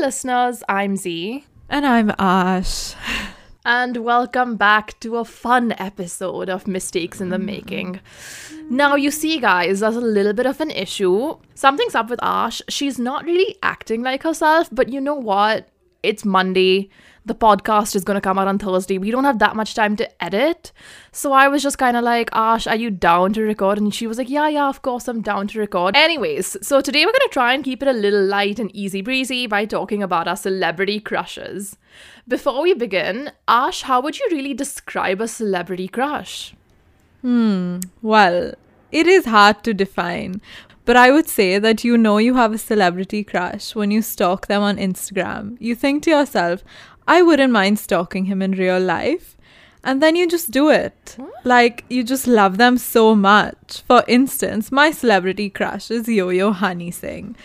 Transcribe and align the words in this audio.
listeners. 0.00 0.62
I'm 0.68 0.96
Z. 0.96 1.44
And 1.68 1.86
I'm 1.86 2.12
Ash. 2.18 2.94
And 3.64 3.96
welcome 3.98 4.56
back 4.56 4.98
to 5.00 5.16
a 5.16 5.24
fun 5.24 5.74
episode 5.78 6.50
of 6.50 6.68
Mistakes 6.68 7.20
in 7.20 7.30
the 7.30 7.38
mm. 7.38 7.44
Making. 7.44 8.00
Now, 8.68 8.94
you 8.94 9.10
see, 9.10 9.40
guys, 9.40 9.80
there's 9.80 9.96
a 9.96 10.00
little 10.00 10.34
bit 10.34 10.46
of 10.46 10.60
an 10.60 10.70
issue. 10.70 11.36
Something's 11.54 11.94
up 11.94 12.10
with 12.10 12.20
Ash. 12.22 12.60
She's 12.68 12.98
not 12.98 13.24
really 13.24 13.56
acting 13.62 14.02
like 14.02 14.22
herself, 14.22 14.68
but 14.70 14.90
you 14.90 15.00
know 15.00 15.14
what? 15.14 15.68
It's 16.02 16.24
Monday. 16.24 16.90
The 17.26 17.34
podcast 17.34 17.96
is 17.96 18.04
going 18.04 18.14
to 18.14 18.20
come 18.20 18.38
out 18.38 18.46
on 18.46 18.58
Thursday. 18.58 18.98
We 18.98 19.10
don't 19.10 19.24
have 19.24 19.40
that 19.40 19.56
much 19.56 19.74
time 19.74 19.96
to 19.96 20.24
edit. 20.24 20.70
So 21.10 21.32
I 21.32 21.48
was 21.48 21.60
just 21.60 21.76
kind 21.76 21.96
of 21.96 22.04
like, 22.04 22.30
Ash, 22.32 22.68
are 22.68 22.76
you 22.76 22.88
down 22.88 23.32
to 23.32 23.42
record? 23.42 23.78
And 23.78 23.92
she 23.92 24.06
was 24.06 24.16
like, 24.16 24.30
Yeah, 24.30 24.48
yeah, 24.48 24.68
of 24.68 24.82
course, 24.82 25.08
I'm 25.08 25.22
down 25.22 25.48
to 25.48 25.58
record. 25.58 25.96
Anyways, 25.96 26.56
so 26.64 26.80
today 26.80 27.04
we're 27.04 27.12
going 27.12 27.28
to 27.28 27.32
try 27.32 27.52
and 27.52 27.64
keep 27.64 27.82
it 27.82 27.88
a 27.88 27.92
little 27.92 28.24
light 28.24 28.60
and 28.60 28.74
easy 28.74 29.02
breezy 29.02 29.48
by 29.48 29.64
talking 29.64 30.04
about 30.04 30.28
our 30.28 30.36
celebrity 30.36 31.00
crushes. 31.00 31.76
Before 32.28 32.62
we 32.62 32.74
begin, 32.74 33.32
Ash, 33.48 33.82
how 33.82 34.00
would 34.00 34.20
you 34.20 34.28
really 34.30 34.54
describe 34.54 35.20
a 35.20 35.26
celebrity 35.26 35.88
crush? 35.88 36.54
Hmm, 37.22 37.80
well, 38.02 38.54
it 38.92 39.08
is 39.08 39.24
hard 39.24 39.64
to 39.64 39.74
define, 39.74 40.40
but 40.86 40.96
I 40.96 41.10
would 41.10 41.28
say 41.28 41.58
that 41.58 41.84
you 41.84 41.98
know 41.98 42.16
you 42.18 42.34
have 42.34 42.54
a 42.54 42.58
celebrity 42.58 43.22
crush 43.24 43.74
when 43.74 43.90
you 43.90 44.00
stalk 44.00 44.46
them 44.46 44.62
on 44.62 44.78
Instagram. 44.78 45.56
You 45.60 45.74
think 45.74 46.04
to 46.04 46.10
yourself, 46.10 46.64
I 47.06 47.22
wouldn't 47.22 47.52
mind 47.52 47.78
stalking 47.78 48.24
him 48.24 48.40
in 48.40 48.52
real 48.52 48.80
life. 48.80 49.36
And 49.84 50.02
then 50.02 50.16
you 50.16 50.26
just 50.26 50.50
do 50.50 50.68
it. 50.70 51.16
Like, 51.44 51.84
you 51.88 52.02
just 52.02 52.26
love 52.26 52.58
them 52.58 52.76
so 52.76 53.14
much. 53.14 53.82
For 53.86 54.02
instance, 54.08 54.72
my 54.72 54.90
celebrity 54.90 55.48
crush 55.50 55.92
is 55.92 56.08
Yo 56.08 56.30
Yo 56.30 56.50
Honey 56.50 56.90
Singh. 56.90 57.36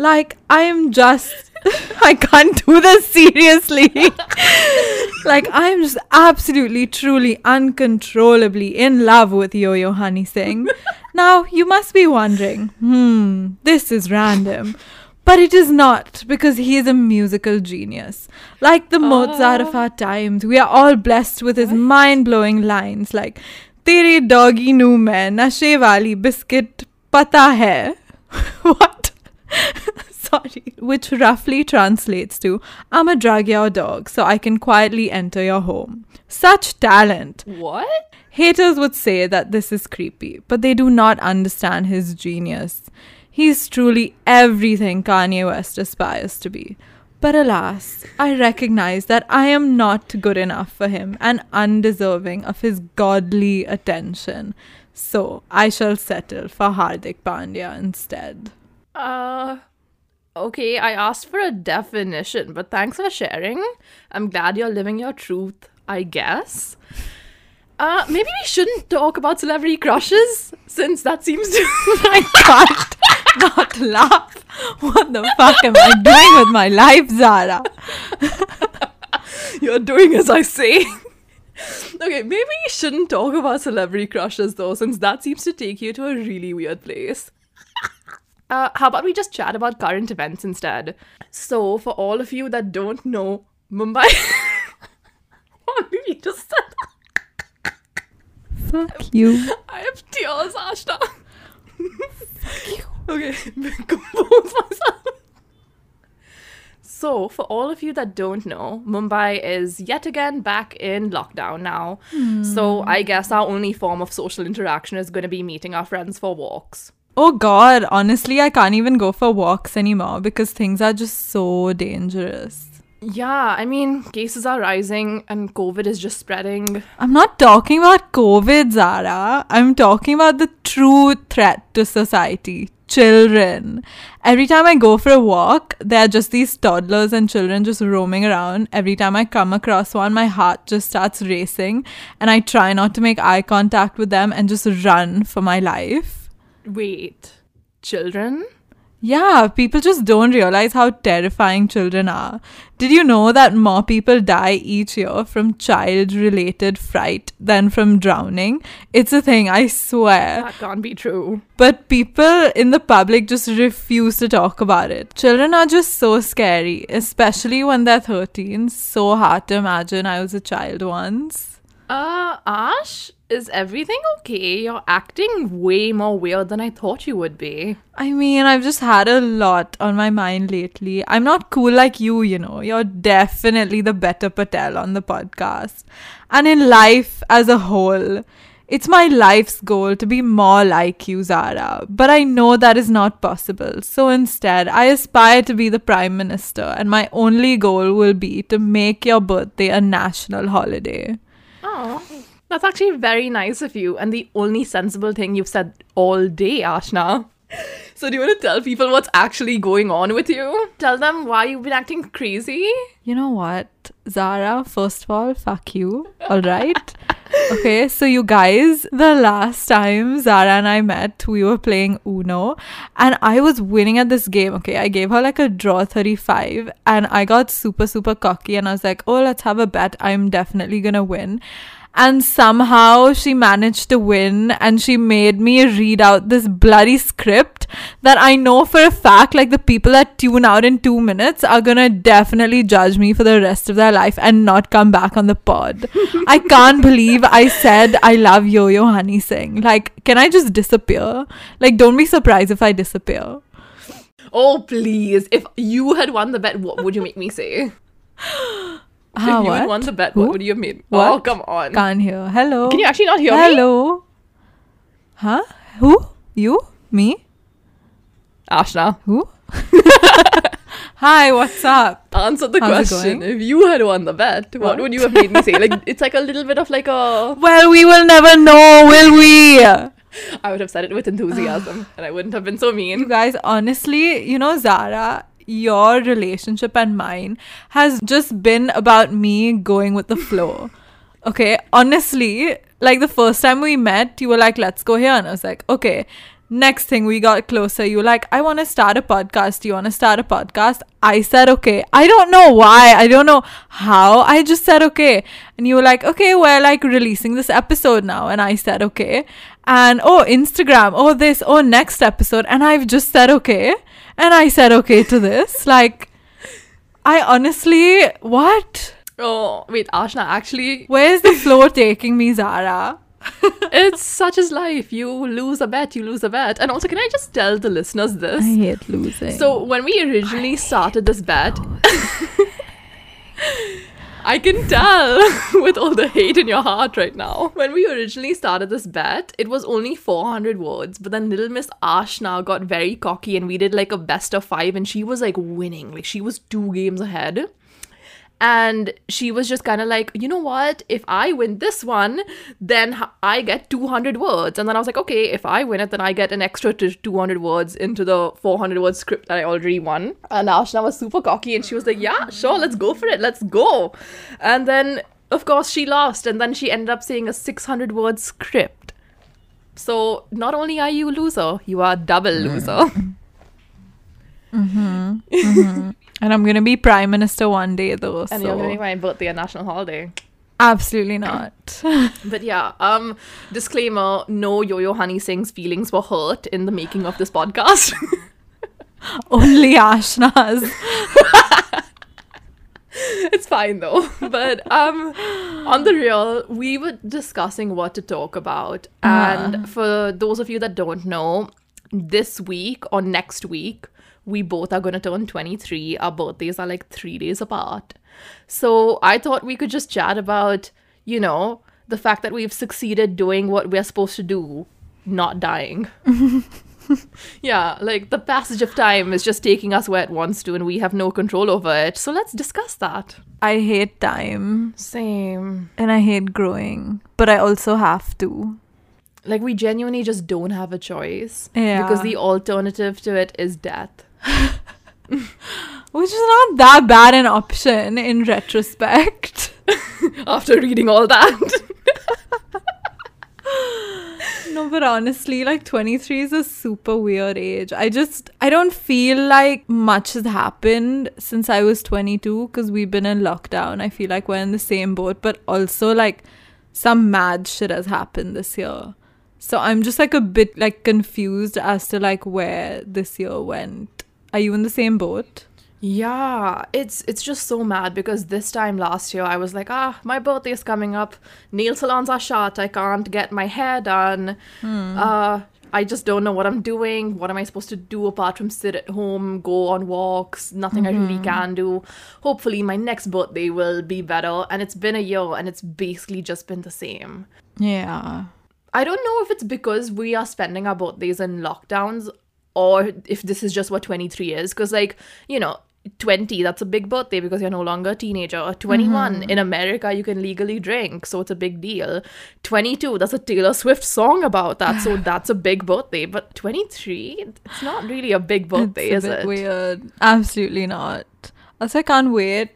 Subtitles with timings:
[0.00, 1.50] Like, I am just.
[2.02, 3.88] I can't do this seriously.
[5.26, 10.68] like, I am just absolutely, truly, uncontrollably in love with Yo Yo Honey Singh.
[11.14, 14.74] now, you must be wondering, hmm, this is random.
[15.26, 18.26] But it is not because he is a musical genius.
[18.62, 23.12] Like the Mozart of our times, we are all blessed with his mind blowing lines
[23.12, 23.38] like,
[23.84, 27.94] Tere doggy nu main nashe wali biscuit pata hai.
[28.62, 28.99] what?
[30.10, 30.74] Sorry.
[30.78, 32.60] Which roughly translates to,
[32.92, 36.04] I'm a drug your dog so I can quietly enter your home.
[36.28, 37.44] Such talent.
[37.46, 38.14] What?
[38.30, 42.82] Haters would say that this is creepy, but they do not understand his genius.
[43.30, 46.76] He's truly everything Kanye West aspires to be.
[47.20, 52.60] But alas, I recognize that I am not good enough for him and undeserving of
[52.62, 54.54] his godly attention.
[54.94, 58.52] So I shall settle for Hardik Pandya instead.
[58.94, 59.58] Uh,
[60.36, 63.62] okay, I asked for a definition, but thanks for sharing.
[64.10, 66.76] I'm glad you're living your truth, I guess.
[67.78, 71.56] Uh, maybe we shouldn't talk about celebrity crushes, since that seems to.
[72.12, 73.00] I can't
[73.38, 74.44] not laugh.
[74.80, 77.62] What the fuck am I doing with my life, Zara?
[79.62, 80.84] You're doing as I say.
[81.94, 85.92] okay, maybe we shouldn't talk about celebrity crushes though, since that seems to take you
[85.94, 87.30] to a really weird place.
[88.50, 90.96] Uh, how about we just chat about current events instead?
[91.30, 94.04] So, for all of you that don't know, Mumbai.
[95.64, 97.72] what did you just said?
[98.70, 99.54] Fuck you.
[99.68, 101.00] I have tears, Ashna.
[103.08, 103.32] okay,
[103.86, 105.02] compose myself.
[106.82, 111.62] So, for all of you that don't know, Mumbai is yet again back in lockdown
[111.62, 112.00] now.
[112.42, 115.86] So, I guess our only form of social interaction is going to be meeting our
[115.86, 116.92] friends for walks.
[117.22, 121.74] Oh god, honestly, I can't even go for walks anymore because things are just so
[121.74, 122.80] dangerous.
[123.02, 126.82] Yeah, I mean, cases are rising and COVID is just spreading.
[126.98, 129.44] I'm not talking about COVID, Zara.
[129.50, 133.84] I'm talking about the true threat to society children.
[134.24, 137.82] Every time I go for a walk, there are just these toddlers and children just
[137.82, 138.70] roaming around.
[138.72, 141.84] Every time I come across one, my heart just starts racing,
[142.18, 145.60] and I try not to make eye contact with them and just run for my
[145.60, 146.19] life.
[146.72, 147.32] Wait,
[147.82, 148.46] children?
[149.02, 152.38] Yeah, people just don't realize how terrifying children are.
[152.76, 157.98] Did you know that more people die each year from child related fright than from
[157.98, 158.62] drowning?
[158.92, 160.42] It's a thing, I swear.
[160.42, 161.40] That can't be true.
[161.56, 165.14] But people in the public just refuse to talk about it.
[165.14, 168.68] Children are just so scary, especially when they're 13.
[168.68, 171.58] So hard to imagine I was a child once.
[171.88, 174.58] Uh, Ash, is everything okay?
[174.62, 177.76] You're acting way more weird than I thought you would be.
[177.94, 181.04] I mean, I've just had a lot on my mind lately.
[181.06, 182.60] I'm not cool like you, you know.
[182.60, 185.84] You're definitely the better Patel on the podcast.
[186.30, 188.24] And in life as a whole,
[188.66, 191.86] it's my life's goal to be more like you, Zara.
[191.88, 193.82] But I know that is not possible.
[193.82, 198.42] So instead, I aspire to be the Prime Minister, and my only goal will be
[198.44, 201.18] to make your birthday a national holiday.
[201.62, 202.02] Oh,
[202.50, 206.60] that's actually very nice of you, and the only sensible thing you've said all day,
[206.60, 207.26] Ashna.
[207.94, 210.68] So, do you want to tell people what's actually going on with you?
[210.78, 212.68] Tell them why you've been acting crazy?
[213.04, 213.68] You know what,
[214.08, 214.64] Zara?
[214.64, 216.08] First of all, fuck you.
[216.28, 216.94] All right.
[217.52, 222.56] okay, so you guys, the last time Zara and I met, we were playing Uno,
[222.96, 224.54] and I was winning at this game.
[224.54, 228.68] Okay, I gave her like a draw 35, and I got super, super cocky, and
[228.68, 229.94] I was like, oh, let's have a bet.
[230.00, 231.40] I'm definitely gonna win.
[231.94, 237.66] And somehow she managed to win and she made me read out this bloody script
[238.02, 241.42] that I know for a fact like the people that tune out in 2 minutes
[241.42, 244.90] are going to definitely judge me for the rest of their life and not come
[244.90, 245.88] back on the pod.
[246.26, 249.60] I can't believe I said I love Yo-Yo Honey Singh.
[249.60, 251.26] Like can I just disappear?
[251.58, 253.40] Like don't be surprised if I disappear.
[254.32, 255.28] Oh, please.
[255.32, 257.72] If you had won the bet, what would you make me say?
[259.16, 259.60] Ah, if you what?
[259.60, 260.20] had won the bet, Who?
[260.20, 260.82] what would you have made?
[260.92, 261.72] Oh, come on.
[261.74, 262.28] Can't hear.
[262.28, 262.68] Hello.
[262.70, 263.38] Can you actually not hear me?
[263.38, 264.04] Hello.
[265.16, 265.42] Huh?
[265.78, 266.06] Who?
[266.34, 266.60] You?
[266.90, 267.26] Me?
[268.50, 269.28] Ashna, Who?
[270.96, 272.08] Hi, what's up?
[272.14, 273.22] answer the How's it question.
[273.22, 274.80] If you had won the bet, what, What?
[274.80, 275.52] would you have made me say?
[275.58, 277.34] Like, it's like a little bit of like a.
[277.38, 279.64] Well, we will never know, will we?
[280.44, 283.08] I would have said it with enthusiasm, and I wouldn't have been so You mean.
[283.08, 287.36] guys, honestly, you know, Zara, your relationship and mine
[287.70, 290.70] has just been about me going with the flow.
[291.26, 295.10] Okay, honestly, like the first time we met, you were like, let's go here.
[295.10, 296.06] And I was like, okay.
[296.52, 299.60] Next thing we got closer, you were like, I want to start a podcast.
[299.60, 300.80] Do you want to start a podcast?
[301.00, 301.84] I said, okay.
[301.92, 302.94] I don't know why.
[302.96, 304.22] I don't know how.
[304.22, 305.22] I just said, okay.
[305.56, 308.26] And you were like, okay, we're like releasing this episode now.
[308.26, 309.26] And I said, okay.
[309.64, 310.90] And oh, Instagram.
[310.92, 311.40] Oh, this.
[311.46, 312.46] Oh, next episode.
[312.48, 313.76] And I've just said, okay.
[314.20, 315.66] And I said, okay to this.
[315.66, 316.10] Like,
[317.06, 318.94] I honestly, what?
[319.18, 322.98] Oh, wait, Ashna, actually, Where's the flow taking me, Zara?
[323.72, 324.92] it's such as life.
[324.92, 326.58] You lose a bet, you lose a bet.
[326.60, 328.44] And also, can I just tell the listeners this?
[328.44, 329.38] I hate losing.
[329.38, 331.58] So when we originally started this bet,
[334.24, 335.18] I can tell
[335.62, 337.50] with all the hate in your heart right now.
[337.54, 341.68] When we originally started this bet, it was only 400 words, but then little Miss
[341.82, 345.20] Ashna got very cocky and we did like a best of 5 and she was
[345.20, 345.92] like winning.
[345.92, 347.50] Like she was 2 games ahead.
[348.40, 350.82] And she was just kind of like, you know what?
[350.88, 352.22] If I win this one,
[352.58, 354.58] then i get 200 words.
[354.58, 356.72] And then I was like, okay, if I win it, then I get an extra
[356.72, 360.16] 200 words into the 400 word script that I already won.
[360.30, 363.20] And Ashna was super cocky and she was like, yeah, sure, let's go for it.
[363.20, 363.92] Let's go.
[364.40, 366.26] And then, of course, she lost.
[366.26, 368.94] And then she ended up saying a 600 word script.
[369.76, 372.66] So not only are you a loser, you are a double loser.
[372.66, 373.10] Mm-hmm.
[374.52, 375.18] Mm-hmm.
[375.30, 375.90] Mm-hmm.
[376.20, 378.22] And I'm gonna be prime minister one day, though.
[378.22, 380.12] and so you're going to make my birthday a national holiday.
[380.58, 381.82] absolutely not.
[382.24, 383.16] But yeah, um,
[383.52, 387.94] disclaimer: no Yo-Yo Honey Singh's feelings were hurt in the making of this podcast.
[389.30, 390.62] Only Ashna's.
[393.32, 394.08] it's fine though.
[394.20, 395.14] But um,
[395.66, 400.58] on the real, we were discussing what to talk about, and for those of you
[400.58, 401.48] that don't know,
[401.92, 403.86] this week or next week,
[404.30, 405.98] we both are going to turn 23.
[405.98, 407.94] Our birthdays are like three days apart.
[408.46, 410.70] So I thought we could just chat about,
[411.04, 414.66] you know, the fact that we've succeeded doing what we're supposed to do,
[415.04, 415.88] not dying.
[417.42, 420.64] yeah, like the passage of time is just taking us where it wants to, and
[420.64, 421.96] we have no control over it.
[421.96, 423.16] So let's discuss that.
[423.42, 425.70] I hate time Same.
[425.76, 428.58] and I hate growing, but I also have to.
[429.24, 431.50] Like we genuinely just don't have a choice.
[431.54, 431.82] Yeah.
[431.82, 434.04] Because the alternative to it is death.
[435.92, 439.52] Which is not that bad an option in retrospect.
[440.26, 441.62] After reading all that.
[444.52, 447.72] No, but honestly, like 23 is a super weird age.
[447.72, 452.90] I just, I don't feel like much has happened since I was 22 because we've
[452.90, 453.80] been in lockdown.
[453.80, 456.24] I feel like we're in the same boat, but also like
[456.72, 458.94] some mad shit has happened this year.
[459.38, 463.99] So I'm just like a bit like confused as to like where this year went.
[464.32, 465.46] Are you in the same boat?
[465.82, 469.98] Yeah, it's it's just so mad because this time last year I was like, ah,
[470.04, 471.16] my birthday is coming up.
[471.52, 472.58] Nail salons are shut.
[472.58, 474.36] I can't get my hair done.
[474.62, 475.40] Uh,
[475.72, 477.16] I just don't know what I'm doing.
[477.18, 480.52] What am I supposed to do apart from sit at home, go on walks?
[480.52, 481.82] Nothing I really can do.
[482.22, 484.44] Hopefully, my next birthday will be better.
[484.50, 487.26] And it's been a year, and it's basically just been the same.
[487.58, 488.24] Yeah.
[488.74, 492.08] I don't know if it's because we are spending our birthdays in lockdowns
[492.54, 494.50] or if this is just what 23 is.
[494.52, 494.96] Because, like,
[495.28, 495.58] you know,
[495.98, 498.54] 20, that's a big birthday because you're no longer a teenager.
[498.58, 499.30] 21, mm-hmm.
[499.30, 502.02] in America, you can legally drink, so it's a big deal.
[502.42, 506.04] 22, that's a Taylor Swift song about that, so that's a big birthday.
[506.04, 509.26] But 23, it's not really a big birthday, it's is it?
[509.26, 509.90] weird.
[510.00, 511.06] Absolutely not.
[511.60, 512.50] Also, I can't wait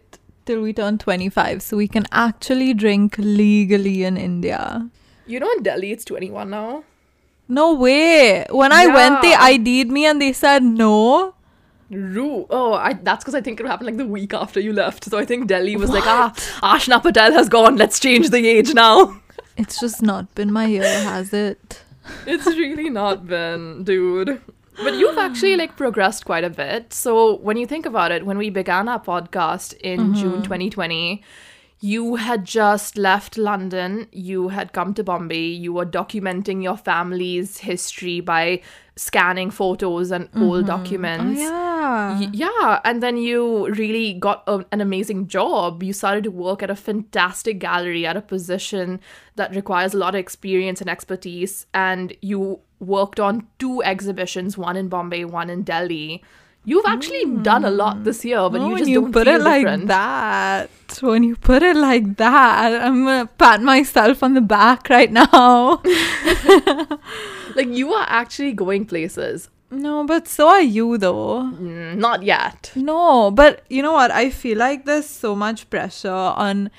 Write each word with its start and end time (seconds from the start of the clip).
till 0.45 0.61
we 0.61 0.75
turn 0.75 0.99
25 0.99 1.63
so 1.63 1.79
we 1.79 1.89
can 1.89 2.07
actually 2.13 2.75
drink 2.75 3.17
legally 3.19 4.05
in 4.05 4.19
India. 4.19 4.91
You 5.27 5.41
know, 5.41 5.51
in 5.57 5.63
Delhi, 5.63 5.93
it's 5.93 6.05
21 6.05 6.51
now. 6.51 6.85
No 7.49 7.75
way. 7.75 8.47
When 8.51 8.73
I 8.73 8.87
went, 8.87 9.23
they 9.23 9.35
ID'd 9.35 9.91
me 9.91 10.07
and 10.07 10.21
they 10.21 10.33
said 10.33 10.63
no. 10.63 11.35
Rue. 11.91 12.47
Oh, 12.51 12.73
I, 12.75 12.95
that's 12.95 13.23
because 13.23 13.35
I 13.35 13.41
think 13.41 13.61
it 13.61 13.67
happened 13.67 13.87
like 13.87 13.97
the 13.97 14.07
week 14.07 14.33
after 14.33 14.59
you 14.61 14.73
left. 14.73 15.05
So 15.05 15.19
I 15.19 15.25
think 15.25 15.47
Delhi 15.47 15.77
was 15.77 15.91
like, 15.91 16.07
ah, 16.07 16.33
Ashna 16.63 17.03
Patel 17.03 17.33
has 17.33 17.49
gone. 17.49 17.77
Let's 17.77 18.01
change 18.01 18.31
the 18.31 18.47
age 18.47 18.75
now. 18.75 19.21
It's 19.57 19.79
just 19.79 20.03
not 20.03 20.35
been 20.35 20.53
my 20.53 20.67
year, 20.67 20.83
has 20.83 21.33
it? 21.33 21.81
It's 22.27 22.47
really 22.47 22.91
not 22.91 23.25
been, 23.29 23.85
dude. 23.85 24.41
But 24.83 24.95
you've 24.95 25.17
actually 25.17 25.55
like 25.55 25.77
progressed 25.77 26.25
quite 26.25 26.43
a 26.43 26.51
bit. 26.51 26.93
So 26.93 27.37
when 27.37 27.57
you 27.57 27.65
think 27.65 27.87
about 27.87 28.11
it, 28.11 28.27
when 28.27 28.37
we 28.37 28.51
began 28.51 28.89
our 28.89 28.99
podcast 28.99 29.75
in 29.75 30.13
June 30.15 30.43
2020, 30.43 31.23
you 31.85 32.17
had 32.17 32.47
just 32.47 32.97
left 32.97 33.37
London, 33.37 34.07
you 34.11 34.49
had 34.49 34.73
come 34.73 34.95
to 34.95 35.05
Bombay, 35.05 35.49
you 35.49 35.71
were 35.71 35.85
documenting 35.85 36.63
your 36.63 36.79
family's 36.79 37.59
history 37.59 38.21
by 38.21 38.63
scanning 38.97 39.51
photos 39.51 40.11
and 40.11 40.31
old 40.35 40.43
mm-hmm. 40.43 40.51
oh, 40.51 40.63
documents. 40.63 41.41
yeah. 41.41 42.19
Y- 42.19 42.31
yeah, 42.33 42.81
and 42.87 43.03
then 43.03 43.19
you 43.19 43.69
really 43.75 44.15
got 44.15 44.45
a, 44.47 44.65
an 44.73 44.81
amazing 44.81 45.29
job. 45.29 45.83
You 45.83 45.93
started 45.93 46.25
to 46.25 46.31
work 46.31 46.63
at 46.63 46.71
a 46.71 46.75
fantastic 46.75 47.59
gallery 47.59 48.07
at 48.07 48.17
a 48.17 48.23
position 48.23 48.99
that 49.37 49.55
requires 49.55 49.93
a 49.93 49.99
lot 49.99 50.15
of 50.15 50.21
experience 50.21 50.81
and 50.81 50.89
expertise. 50.89 51.67
And 51.75 52.17
you 52.23 52.61
worked 52.81 53.21
on 53.21 53.47
two 53.59 53.83
exhibitions, 53.83 54.57
one 54.57 54.79
in 54.79 54.89
Bombay, 54.89 55.27
one 55.27 55.51
in 55.51 55.65
Delhi. 55.65 56.25
You've 56.67 56.87
actually 56.87 57.27
done 57.43 57.65
a 57.67 57.71
lot 57.71 58.05
this 58.05 58.25
year, 58.25 58.49
but 58.49 58.61
Oh, 58.61 58.65
you 58.67 58.73
when 58.73 58.79
just 58.79 58.91
you 58.91 59.01
don't 59.03 59.13
put 59.13 59.27
feel 59.27 59.37
it 59.37 59.43
like 59.43 59.63
different. 59.63 59.87
that. 59.89 60.71
When 61.03 61.23
you 61.23 61.37
put 61.37 61.63
it 61.63 61.77
like 61.77 62.17
that, 62.17 62.81
I'm 62.83 63.05
gonna 63.05 63.27
pat 63.27 63.61
myself 63.63 64.23
on 64.23 64.33
the 64.35 64.41
back 64.41 64.89
right 64.89 65.13
now. 65.13 65.83
Like 67.55 67.69
you 67.69 67.93
are 67.93 68.07
actually 68.09 68.53
going 68.53 68.85
places. 68.85 69.49
no, 69.71 70.05
but 70.05 70.27
so 70.27 70.49
are 70.49 70.61
you 70.63 70.99
though. 70.99 71.43
Mm, 71.55 71.97
not 71.99 72.23
yet. 72.25 72.73
No, 72.75 73.31
but 73.31 73.63
you 73.71 73.83
know 73.83 73.93
what? 73.93 74.11
I 74.11 74.31
feel 74.31 74.59
like 74.59 74.85
there's 74.87 75.07
so 75.07 75.37
much 75.37 75.69
pressure 75.71 76.11
on 76.11 76.71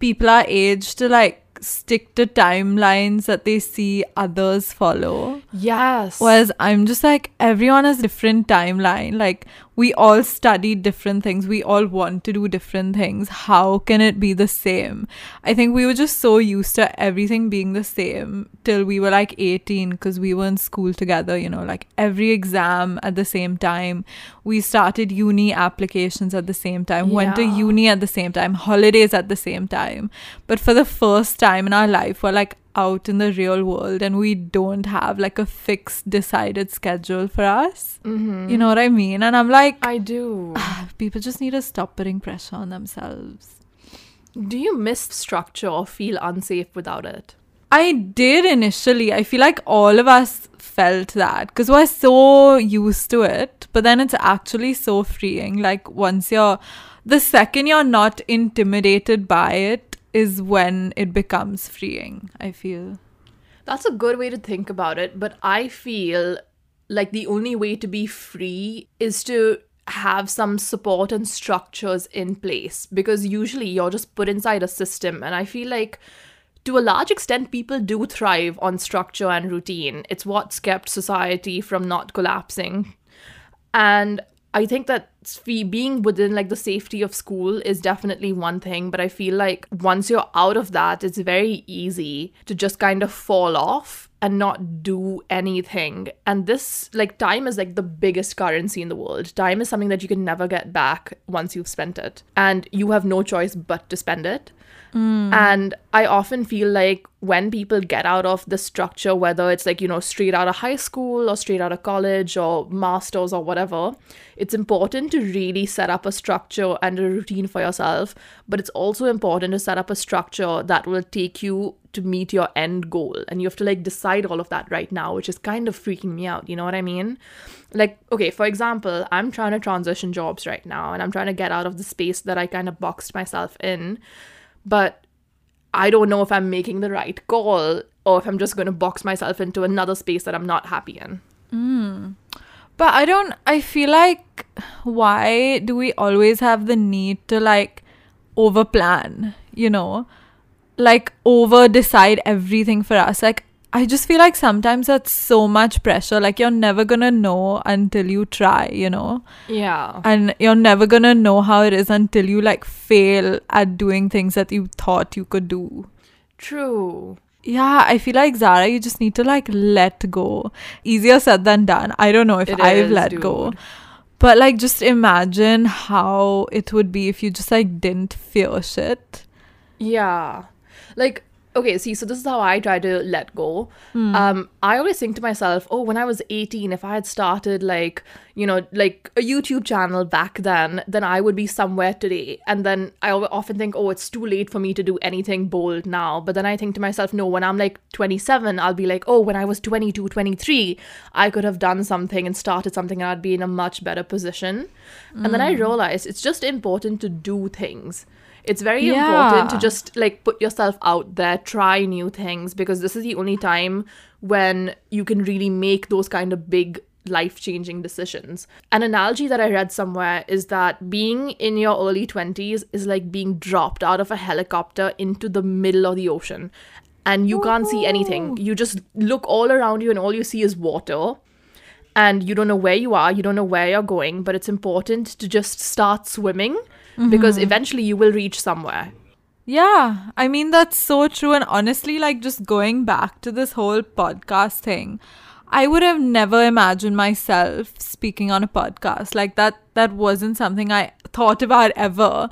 people 0.00 0.28
our 0.28 0.44
age 0.48 0.94
to 0.96 1.08
like 1.08 1.44
stick 1.66 2.14
to 2.14 2.26
timelines 2.26 3.26
that 3.26 3.44
they 3.44 3.58
see 3.58 4.04
others 4.16 4.72
follow. 4.72 5.42
Yes. 5.52 6.20
Whereas 6.20 6.52
I'm 6.60 6.86
just 6.86 7.02
like 7.02 7.32
everyone 7.40 7.84
has 7.84 7.98
different 7.98 8.46
timeline. 8.46 9.18
Like 9.18 9.46
we 9.76 9.92
all 9.92 10.22
study 10.24 10.74
different 10.74 11.22
things. 11.22 11.46
We 11.46 11.62
all 11.62 11.86
want 11.86 12.24
to 12.24 12.32
do 12.32 12.48
different 12.48 12.96
things. 12.96 13.28
How 13.28 13.78
can 13.80 14.00
it 14.00 14.18
be 14.18 14.32
the 14.32 14.48
same? 14.48 15.06
I 15.44 15.52
think 15.52 15.74
we 15.74 15.84
were 15.84 15.94
just 15.94 16.18
so 16.18 16.38
used 16.38 16.74
to 16.76 16.98
everything 17.00 17.50
being 17.50 17.74
the 17.74 17.84
same 17.84 18.48
till 18.64 18.84
we 18.84 18.98
were 19.00 19.10
like 19.10 19.34
18 19.36 19.90
because 19.90 20.18
we 20.18 20.32
were 20.32 20.46
in 20.46 20.56
school 20.56 20.94
together, 20.94 21.36
you 21.36 21.50
know, 21.50 21.62
like 21.62 21.86
every 21.98 22.30
exam 22.30 22.98
at 23.02 23.16
the 23.16 23.24
same 23.24 23.58
time. 23.58 24.04
We 24.44 24.60
started 24.60 25.12
uni 25.12 25.52
applications 25.52 26.32
at 26.34 26.46
the 26.46 26.54
same 26.54 26.84
time, 26.84 27.10
went 27.10 27.36
to 27.36 27.42
uni 27.42 27.88
at 27.88 28.00
the 28.00 28.06
same 28.06 28.32
time, 28.32 28.54
holidays 28.54 29.12
at 29.12 29.28
the 29.28 29.36
same 29.36 29.68
time. 29.68 30.10
But 30.46 30.60
for 30.60 30.72
the 30.72 30.84
first 30.84 31.38
time 31.38 31.55
in 31.64 31.72
our 31.72 31.86
life, 31.88 32.22
we're 32.22 32.32
like 32.32 32.56
out 32.74 33.08
in 33.08 33.18
the 33.18 33.32
real 33.32 33.64
world 33.64 34.02
and 34.02 34.18
we 34.18 34.34
don't 34.34 34.84
have 34.84 35.18
like 35.18 35.38
a 35.38 35.46
fixed 35.46 36.10
decided 36.10 36.70
schedule 36.70 37.26
for 37.26 37.42
us. 37.44 37.98
Mhm. 38.04 38.50
You 38.50 38.58
know 38.58 38.66
what 38.68 38.78
I 38.78 38.88
mean? 38.90 39.22
And 39.22 39.34
I'm 39.34 39.48
like, 39.48 39.78
I 39.80 39.96
do. 39.98 40.54
people 40.98 41.20
just 41.20 41.40
need 41.40 41.52
to 41.52 41.62
stop 41.62 41.96
putting 41.96 42.20
pressure 42.20 42.56
on 42.56 42.68
themselves. 42.68 43.54
Do 44.48 44.58
you 44.58 44.76
miss 44.76 45.00
structure 45.00 45.68
or 45.68 45.86
feel 45.86 46.18
unsafe 46.20 46.66
without 46.74 47.06
it? 47.06 47.34
I 47.72 47.92
did 47.92 48.44
initially. 48.44 49.12
I 49.12 49.22
feel 49.22 49.40
like 49.40 49.60
all 49.66 49.98
of 49.98 50.06
us 50.06 50.48
felt 50.58 51.14
that 51.14 51.48
because 51.48 51.70
we're 51.70 51.86
so 51.86 52.56
used 52.56 53.10
to 53.10 53.22
it. 53.22 53.66
But 53.72 53.82
then 53.84 54.00
it's 54.00 54.14
actually 54.18 54.74
so 54.74 55.02
freeing. 55.02 55.56
Like, 55.56 55.90
once 55.90 56.30
you're, 56.30 56.58
the 57.04 57.18
second 57.20 57.66
you're 57.66 57.84
not 57.84 58.20
intimidated 58.28 59.26
by 59.26 59.52
it 59.54 59.95
is 60.16 60.40
when 60.40 60.94
it 60.96 61.12
becomes 61.12 61.68
freeing, 61.68 62.30
I 62.40 62.50
feel. 62.50 62.98
That's 63.66 63.84
a 63.84 63.90
good 63.90 64.16
way 64.16 64.30
to 64.30 64.38
think 64.38 64.70
about 64.70 64.98
it, 64.98 65.20
but 65.20 65.36
I 65.42 65.68
feel 65.68 66.38
like 66.88 67.12
the 67.12 67.26
only 67.26 67.54
way 67.54 67.76
to 67.76 67.86
be 67.86 68.06
free 68.06 68.88
is 68.98 69.22
to 69.24 69.58
have 69.88 70.30
some 70.30 70.56
support 70.56 71.12
and 71.12 71.28
structures 71.28 72.06
in 72.06 72.34
place 72.34 72.86
because 72.86 73.26
usually 73.26 73.68
you're 73.68 73.90
just 73.90 74.14
put 74.14 74.26
inside 74.26 74.62
a 74.62 74.68
system 74.68 75.22
and 75.22 75.34
I 75.34 75.44
feel 75.44 75.68
like 75.68 76.00
to 76.64 76.78
a 76.78 76.80
large 76.80 77.10
extent 77.10 77.50
people 77.50 77.78
do 77.78 78.06
thrive 78.06 78.58
on 78.62 78.78
structure 78.78 79.28
and 79.28 79.52
routine. 79.52 80.02
It's 80.08 80.24
what's 80.24 80.60
kept 80.60 80.88
society 80.88 81.60
from 81.60 81.86
not 81.86 82.14
collapsing. 82.14 82.94
And 83.74 84.22
I 84.56 84.64
think 84.64 84.86
that 84.86 85.10
being 85.44 86.00
within 86.00 86.34
like 86.34 86.48
the 86.48 86.56
safety 86.56 87.02
of 87.02 87.14
school 87.14 87.60
is 87.66 87.78
definitely 87.78 88.32
one 88.32 88.58
thing, 88.58 88.90
but 88.90 89.00
I 89.00 89.08
feel 89.08 89.34
like 89.34 89.66
once 89.70 90.08
you're 90.08 90.30
out 90.34 90.56
of 90.56 90.72
that, 90.72 91.04
it's 91.04 91.18
very 91.18 91.62
easy 91.66 92.32
to 92.46 92.54
just 92.54 92.78
kind 92.78 93.02
of 93.02 93.12
fall 93.12 93.54
off 93.54 94.08
and 94.22 94.38
not 94.38 94.82
do 94.82 95.20
anything. 95.28 96.08
And 96.26 96.46
this, 96.46 96.88
like, 96.94 97.18
time 97.18 97.46
is 97.46 97.58
like 97.58 97.74
the 97.74 97.82
biggest 97.82 98.38
currency 98.38 98.80
in 98.80 98.88
the 98.88 98.96
world. 98.96 99.36
Time 99.36 99.60
is 99.60 99.68
something 99.68 99.90
that 99.90 100.00
you 100.00 100.08
can 100.08 100.24
never 100.24 100.48
get 100.48 100.72
back 100.72 101.18
once 101.26 101.54
you've 101.54 101.68
spent 101.68 101.98
it, 101.98 102.22
and 102.34 102.66
you 102.72 102.92
have 102.92 103.04
no 103.04 103.22
choice 103.22 103.54
but 103.54 103.90
to 103.90 103.96
spend 103.96 104.24
it. 104.24 104.52
Mm. 104.96 105.30
And 105.34 105.74
I 105.92 106.06
often 106.06 106.46
feel 106.46 106.70
like 106.70 107.06
when 107.20 107.50
people 107.50 107.82
get 107.82 108.06
out 108.06 108.24
of 108.24 108.46
the 108.46 108.56
structure, 108.56 109.14
whether 109.14 109.50
it's 109.50 109.66
like, 109.66 109.82
you 109.82 109.88
know, 109.88 110.00
straight 110.00 110.32
out 110.32 110.48
of 110.48 110.56
high 110.56 110.76
school 110.76 111.28
or 111.28 111.36
straight 111.36 111.60
out 111.60 111.70
of 111.70 111.82
college 111.82 112.38
or 112.38 112.66
masters 112.70 113.30
or 113.30 113.44
whatever, 113.44 113.92
it's 114.36 114.54
important 114.54 115.12
to 115.12 115.20
really 115.20 115.66
set 115.66 115.90
up 115.90 116.06
a 116.06 116.12
structure 116.12 116.78
and 116.80 116.98
a 116.98 117.02
routine 117.02 117.46
for 117.46 117.60
yourself. 117.60 118.14
But 118.48 118.58
it's 118.58 118.70
also 118.70 119.04
important 119.04 119.52
to 119.52 119.58
set 119.58 119.76
up 119.76 119.90
a 119.90 119.94
structure 119.94 120.62
that 120.62 120.86
will 120.86 121.02
take 121.02 121.42
you 121.42 121.74
to 121.92 122.00
meet 122.00 122.32
your 122.32 122.48
end 122.56 122.88
goal. 122.88 123.22
And 123.28 123.42
you 123.42 123.46
have 123.48 123.56
to 123.56 123.64
like 123.64 123.82
decide 123.82 124.24
all 124.24 124.40
of 124.40 124.48
that 124.48 124.70
right 124.70 124.90
now, 124.90 125.14
which 125.14 125.28
is 125.28 125.36
kind 125.36 125.68
of 125.68 125.78
freaking 125.78 126.14
me 126.14 126.26
out. 126.26 126.48
You 126.48 126.56
know 126.56 126.64
what 126.64 126.74
I 126.74 126.80
mean? 126.80 127.18
Like, 127.74 127.98
okay, 128.12 128.30
for 128.30 128.46
example, 128.46 129.06
I'm 129.12 129.30
trying 129.30 129.52
to 129.52 129.58
transition 129.58 130.14
jobs 130.14 130.46
right 130.46 130.64
now 130.64 130.94
and 130.94 131.02
I'm 131.02 131.12
trying 131.12 131.26
to 131.26 131.34
get 131.34 131.52
out 131.52 131.66
of 131.66 131.76
the 131.76 131.84
space 131.84 132.22
that 132.22 132.38
I 132.38 132.46
kind 132.46 132.66
of 132.66 132.80
boxed 132.80 133.14
myself 133.14 133.58
in 133.60 133.98
but 134.66 135.06
I 135.72 135.88
don't 135.90 136.08
know 136.08 136.22
if 136.22 136.32
I'm 136.32 136.50
making 136.50 136.80
the 136.80 136.90
right 136.90 137.24
call 137.28 137.82
or 138.04 138.18
if 138.18 138.26
I'm 138.26 138.38
just 138.38 138.56
going 138.56 138.66
to 138.66 138.72
box 138.72 139.04
myself 139.04 139.40
into 139.40 139.62
another 139.62 139.94
space 139.94 140.24
that 140.24 140.34
I'm 140.34 140.46
not 140.46 140.66
happy 140.66 140.98
in. 140.98 141.20
Hmm. 141.50 142.10
But 142.76 142.92
I 142.92 143.04
don't, 143.04 143.32
I 143.46 143.60
feel 143.60 143.90
like, 143.90 144.46
why 144.84 145.60
do 145.60 145.74
we 145.76 145.92
always 145.94 146.40
have 146.40 146.66
the 146.66 146.76
need 146.76 147.26
to 147.28 147.40
like 147.40 147.82
over 148.36 148.64
plan, 148.64 149.34
you 149.54 149.70
know? 149.70 150.06
Like 150.76 151.12
over 151.24 151.68
decide 151.68 152.20
everything 152.26 152.82
for 152.82 152.96
us. 152.96 153.22
Like, 153.22 153.44
I 153.78 153.84
just 153.84 154.06
feel 154.08 154.18
like 154.18 154.36
sometimes 154.36 154.86
that's 154.86 155.12
so 155.12 155.46
much 155.46 155.82
pressure. 155.82 156.18
Like, 156.18 156.38
you're 156.38 156.50
never 156.50 156.84
gonna 156.92 157.10
know 157.10 157.62
until 157.66 158.10
you 158.10 158.24
try, 158.24 158.70
you 158.72 158.88
know? 158.88 159.22
Yeah. 159.48 160.00
And 160.02 160.34
you're 160.38 160.54
never 160.54 160.86
gonna 160.86 161.14
know 161.14 161.42
how 161.42 161.62
it 161.62 161.74
is 161.74 161.90
until 161.90 162.24
you 162.34 162.40
like 162.40 162.64
fail 162.64 163.38
at 163.50 163.76
doing 163.76 164.08
things 164.08 164.34
that 164.34 164.50
you 164.50 164.68
thought 164.78 165.14
you 165.18 165.26
could 165.26 165.48
do. 165.48 165.86
True. 166.38 167.18
Yeah, 167.44 167.84
I 167.86 167.98
feel 167.98 168.14
like 168.14 168.36
Zara, 168.36 168.66
you 168.66 168.80
just 168.80 168.98
need 168.98 169.14
to 169.16 169.24
like 169.24 169.46
let 169.50 170.10
go. 170.10 170.52
Easier 170.82 171.20
said 171.20 171.44
than 171.44 171.66
done. 171.66 171.92
I 171.98 172.12
don't 172.12 172.26
know 172.26 172.38
if 172.38 172.48
It 172.48 172.60
I've 172.60 172.86
is, 172.86 172.90
let 172.90 173.20
go. 173.20 173.50
dude. 173.50 173.58
But 174.18 174.38
like 174.38 174.56
just 174.56 174.80
imagine 174.80 175.66
how 175.66 176.46
it 176.50 176.72
would 176.72 176.90
be 176.90 177.08
if 177.08 177.22
you 177.22 177.30
just 177.30 177.50
like 177.50 177.78
didn't 177.78 178.14
fear 178.14 178.62
shit. 178.62 179.26
Yeah. 179.78 180.44
Like, 180.96 181.24
okay, 181.56 181.78
see, 181.78 181.94
so 181.94 182.06
this 182.06 182.18
is 182.18 182.24
how 182.24 182.40
I 182.40 182.60
try 182.60 182.78
to 182.78 182.98
let 182.98 183.34
go. 183.34 183.68
Um, 184.14 184.48
I 184.62 184.76
always 184.78 184.98
think 184.98 185.16
to 185.16 185.22
myself, 185.22 185.66
oh, 185.70 185.82
when 185.82 185.96
I 185.96 186.04
was 186.04 186.20
18, 186.28 186.72
if 186.72 186.84
I 186.84 186.94
had 186.94 187.06
started 187.06 187.62
like, 187.62 188.02
you 188.34 188.46
know, 188.46 188.66
like 188.72 189.10
a 189.16 189.20
YouTube 189.20 189.64
channel 189.64 190.04
back 190.04 190.38
then, 190.38 190.84
then 190.86 191.02
I 191.02 191.20
would 191.20 191.34
be 191.34 191.46
somewhere 191.46 191.94
today. 191.94 192.38
And 192.46 192.64
then 192.64 192.92
I 193.00 193.10
often 193.12 193.56
think, 193.56 193.74
oh, 193.74 193.90
it's 193.90 194.10
too 194.10 194.26
late 194.26 194.50
for 194.50 194.58
me 194.58 194.74
to 194.74 194.82
do 194.82 194.98
anything 195.00 195.48
bold 195.48 195.86
now. 195.86 196.20
But 196.20 196.34
then 196.34 196.44
I 196.44 196.56
think 196.56 196.74
to 196.74 196.80
myself, 196.80 197.14
no, 197.14 197.26
when 197.26 197.42
I'm 197.42 197.56
like 197.56 197.80
27, 197.92 198.60
I'll 198.60 198.74
be 198.74 198.86
like, 198.86 199.04
oh, 199.06 199.20
when 199.20 199.36
I 199.36 199.46
was 199.46 199.58
22, 199.58 200.08
23, 200.08 200.78
I 201.12 201.30
could 201.30 201.44
have 201.44 201.58
done 201.58 201.82
something 201.84 202.26
and 202.26 202.36
started 202.36 202.74
something 202.74 203.00
and 203.00 203.10
I'd 203.10 203.22
be 203.22 203.34
in 203.34 203.42
a 203.42 203.48
much 203.48 203.82
better 203.82 204.02
position. 204.02 204.68
And 205.14 205.32
then 205.32 205.40
I 205.40 205.52
realized 205.52 206.06
it's 206.06 206.20
just 206.20 206.44
important 206.44 207.00
to 207.00 207.08
do 207.08 207.48
things. 207.48 208.04
It's 208.46 208.62
very 208.62 208.88
important 208.88 209.50
to 209.50 209.58
just 209.58 209.96
like 209.96 210.22
put 210.24 210.40
yourself 210.40 210.78
out 210.82 211.16
there, 211.16 211.38
try 211.38 211.84
new 211.84 212.10
things 212.10 212.54
because 212.54 212.80
this 212.80 212.96
is 212.96 213.02
the 213.02 213.14
only 213.16 213.36
time 213.36 213.84
when 214.20 214.74
you 214.90 215.04
can 215.04 215.24
really 215.24 215.50
make 215.50 215.88
those 215.88 216.08
kind 216.08 216.32
of 216.32 216.48
big 216.48 216.80
life 217.08 217.40
changing 217.40 217.82
decisions. 217.82 218.46
An 218.72 218.82
analogy 218.82 219.28
that 219.28 219.40
I 219.40 219.50
read 219.50 219.72
somewhere 219.72 220.24
is 220.28 220.46
that 220.46 220.90
being 220.90 221.30
in 221.32 221.56
your 221.56 221.76
early 221.76 222.06
20s 222.06 222.64
is 222.72 222.86
like 222.86 223.12
being 223.12 223.38
dropped 223.38 223.82
out 223.82 224.00
of 224.00 224.10
a 224.10 224.16
helicopter 224.16 224.92
into 224.98 225.28
the 225.28 225.42
middle 225.42 225.86
of 225.86 225.96
the 225.96 226.08
ocean 226.08 226.50
and 227.04 227.28
you 227.28 227.40
can't 227.40 227.66
see 227.68 227.86
anything. 227.86 228.36
You 228.36 228.54
just 228.54 228.80
look 228.94 229.24
all 229.28 229.52
around 229.52 229.80
you 229.80 229.90
and 229.90 229.98
all 229.98 230.12
you 230.12 230.24
see 230.24 230.42
is 230.42 230.56
water 230.56 231.14
and 231.96 232.28
you 232.28 232.34
don't 232.34 232.46
know 232.46 232.54
where 232.54 232.74
you 232.74 232.94
are, 232.94 233.10
you 233.10 233.22
don't 233.22 233.34
know 233.34 233.42
where 233.42 233.68
you're 233.70 233.82
going, 233.82 234.22
but 234.22 234.34
it's 234.34 234.50
important 234.50 235.06
to 235.18 235.26
just 235.26 235.60
start 235.60 236.06
swimming 236.06 236.56
because 237.10 237.36
mm-hmm. 237.36 237.44
eventually 237.44 237.82
you 237.82 237.96
will 237.96 238.12
reach 238.12 238.38
somewhere. 238.40 238.92
Yeah, 239.46 240.10
I 240.16 240.28
mean 240.28 240.50
that's 240.50 240.76
so 240.76 241.08
true 241.08 241.32
and 241.32 241.44
honestly 241.44 241.98
like 241.98 242.20
just 242.20 242.44
going 242.44 242.84
back 242.84 243.20
to 243.22 243.32
this 243.32 243.52
whole 243.52 243.82
podcast 243.82 244.58
thing, 244.58 245.00
I 245.48 245.66
would 245.66 245.82
have 245.82 246.00
never 246.00 246.44
imagined 246.44 246.96
myself 246.96 247.72
speaking 247.80 248.30
on 248.30 248.44
a 248.44 248.48
podcast. 248.48 249.14
Like 249.14 249.36
that 249.36 249.54
that 249.74 249.92
wasn't 249.92 250.36
something 250.36 250.70
I 250.70 250.92
thought 251.12 251.42
about 251.42 251.70
ever. 251.76 252.28